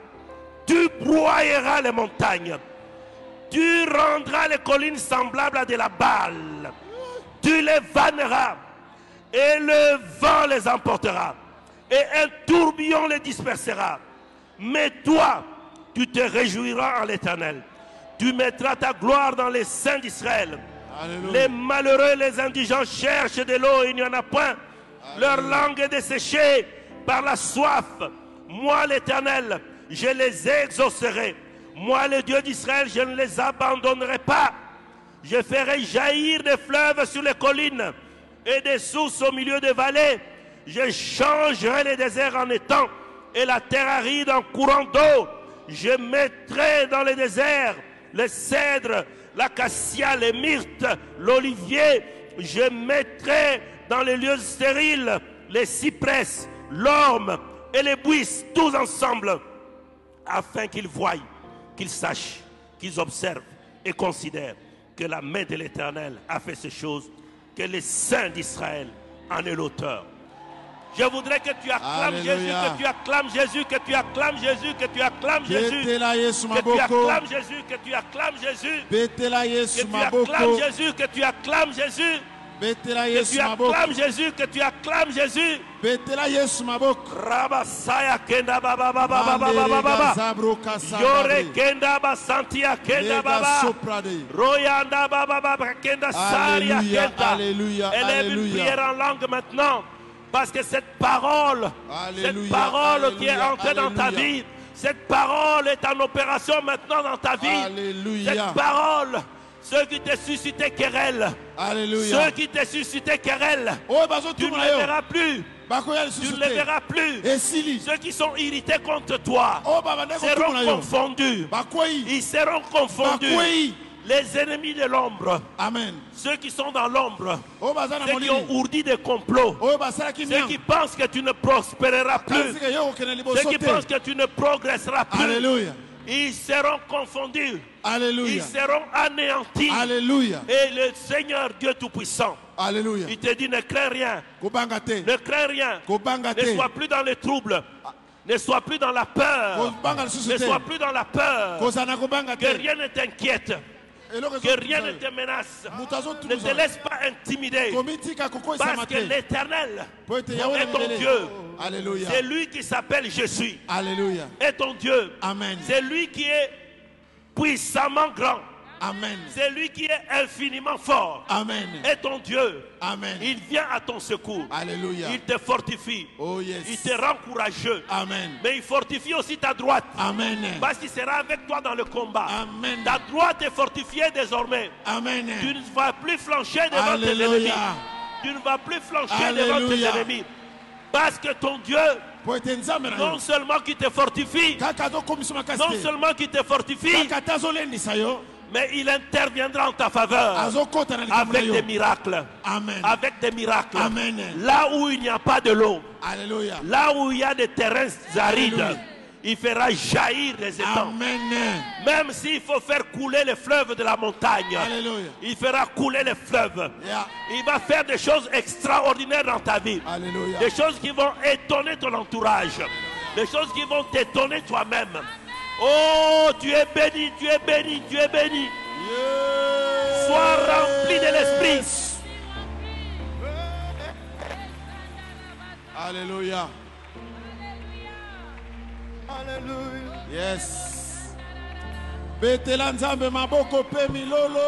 [0.67, 2.57] tu broyeras les montagnes,
[3.51, 6.73] tu rendras les collines semblables à de la balle,
[7.43, 8.57] tu les vanneras,
[9.35, 11.35] et le vent les emportera,
[11.91, 13.99] et un tourbillon les dispersera.
[14.61, 15.43] Mais toi,
[15.93, 17.63] tu te réjouiras en l'Éternel.
[18.17, 20.57] Tu mettras ta gloire dans les saints d'Israël.
[21.33, 24.55] Les malheureux, les indigents cherchent de l'eau, il n'y en a point.
[25.19, 26.65] Leur langue est desséchée
[27.05, 27.85] par la soif.
[28.49, 29.61] Moi, l'Éternel,
[29.91, 31.35] je les exaucerai.
[31.75, 34.53] Moi, le Dieu d'Israël, je ne les abandonnerai pas.
[35.25, 37.93] Je ferai jaillir des fleuves sur les collines
[38.47, 40.21] et des sources au milieu des vallées.
[40.67, 42.89] Je changerai les déserts en étangs
[43.35, 45.29] et la terre aride en courant d'eau.
[45.69, 47.77] Je mettrai dans les déserts
[48.13, 49.05] les cèdres,
[49.37, 50.87] l'acacia, les myrtes,
[51.19, 52.03] l'olivier.
[52.39, 55.21] Je mettrai dans les lieux stériles
[55.51, 57.39] les cypresses, l'orme
[57.73, 59.41] et les buis, tous ensemble,
[60.27, 61.15] afin qu'ils voient,
[61.77, 62.41] qu'ils sachent,
[62.79, 63.43] qu'ils observent
[63.85, 64.57] et considèrent
[64.97, 67.11] que la main de l'Éternel a fait ces choses,
[67.57, 68.89] que le Saint d'Israël
[69.31, 70.05] en est l'auteur.
[70.97, 74.85] Je voudrais que tu acclames Jésus, que tu acclames Jésus, que tu acclames Jésus, que
[74.87, 80.93] tu acclames Jésus, que tu acclames Jésus, que tu acclames Jésus, que tu acclames Jésus,
[80.93, 82.21] que tu acclames Jésus,
[82.73, 85.61] que tu acclames Jésus, que tu acclames Jésus.
[85.83, 90.15] betela yesu maboko Rabasaya kenda baba baba baba baba Manderega baba.
[90.15, 93.61] zabro Yore kasabade kenda basantia kenda lega baba.
[93.61, 97.29] soprade Royanda baba baba kenda saria Alléluia, kenda.
[97.31, 98.65] alléluia, Élève une alléluia.
[98.65, 99.83] prière en langue maintenant.
[100.33, 101.71] Parce que cette parole,
[102.17, 104.33] cette Alléluia, parole qui est alléluia, entrée dans ta alléluia.
[104.35, 104.45] vie,
[104.75, 107.63] cette parole est en opération maintenant dans ta vie.
[107.67, 108.33] Alléluia.
[108.33, 109.21] Cette parole,
[109.65, 111.31] Ceux qui te suscitaient querelle.
[111.57, 112.31] Ceux Alléluia.
[112.33, 113.73] qui te suscitaient querelle.
[113.89, 115.45] oyo Tu bazotuna ne les verras plus.
[116.21, 117.23] Tu ne les verras plus.
[117.81, 121.47] Ceux qui sont irrités contre toi oyo babande seront confondus.
[122.07, 123.73] Ils seront confondus.
[124.07, 125.95] Les ennemis de l'ombre, amen.
[126.13, 130.59] Ceux qui sont dans l'ombre, na ceux qui ont ourdi des complots, basalaki ceux qui
[130.59, 135.73] pensent que tu ne prospéreras plus, ceux qui pensent que tu ne progresseras plus, alleluya
[136.07, 139.71] ils seront confondus, ils seront anéantis.
[139.71, 145.47] alleluya Et le Seigneur Dieu Tout-Puissant, alleluya il te dit ne crains rien, ne crains
[145.47, 147.63] rien, ne sois plus dans les troubles,
[148.27, 149.75] ne sois plus dans la peur,
[150.27, 153.53] ne sois plus dans la peur, que rien ne t'inquiète,
[154.11, 155.67] que rien ne te menace.
[156.29, 157.73] Ne te laisse pas intimider.
[158.59, 161.29] Parce que te l'éternel est ton Dieu.
[162.09, 163.59] C'est lui qui s'appelle Je suis.
[163.69, 165.13] alleluya Est ton Dieu.
[165.21, 165.59] amen.
[165.67, 166.64] C'est lui qui est
[167.35, 168.41] puissamment grand.
[168.81, 171.25] amen C'est lui qui est infiniment fort.
[171.29, 172.65] amen Est ton Dieu.
[172.81, 174.45] amen Il vient à ton secours.
[174.51, 176.07] alleluya Il te fortifie.
[176.19, 177.85] oh Il yes te rend courageux.
[177.89, 179.85] amen Mais il fortifie aussi ta droite.
[179.99, 182.27] amen Parce qu'il sera avec toi dans le combat.
[182.43, 184.71] amen Ta droite est fortifiée désormais.
[184.85, 187.53] amen Tu ne vas plus flancher devant tes ennemis.
[188.23, 189.97] Tu ne vas plus flancher devant tes Alléluia.
[189.97, 190.25] ennemis.
[190.93, 191.77] Parce que ton Dieu,
[192.27, 194.57] na non seulement qui te fortifie,
[195.59, 197.09] non seulement qui te fortifie,
[198.53, 200.39] mais il interviendra en ta faveur.
[201.13, 202.25] Avec des miracles.
[202.45, 202.81] amen.
[202.83, 203.77] Avec des miracles.
[203.79, 204.17] Amen.
[204.39, 205.81] Là où il n'y a pas de l'eau,
[206.65, 208.65] là où il y a des terrains arides.
[209.25, 210.91] Il fera jaillir des étangs.
[210.91, 211.19] amen
[211.85, 214.59] Même s'il faut faire couler les fleuves de la montagne,
[215.23, 216.71] il fera couler les fleuves.
[217.31, 219.81] Il va faire des choses extraordinaires dans ta vie.
[220.39, 222.61] Des choses qui vont étonner ton entourage.
[223.17, 225.01] Des choses qui vont t'étonner toi-même.
[225.63, 228.49] Oh, tu es béni, tu es béni, tu es béni.
[230.07, 231.95] Sois rempli de l'esprit.
[239.09, 240.75] Alleluya yes.
[242.21, 244.41] Betela nzambe maboko mpe milolo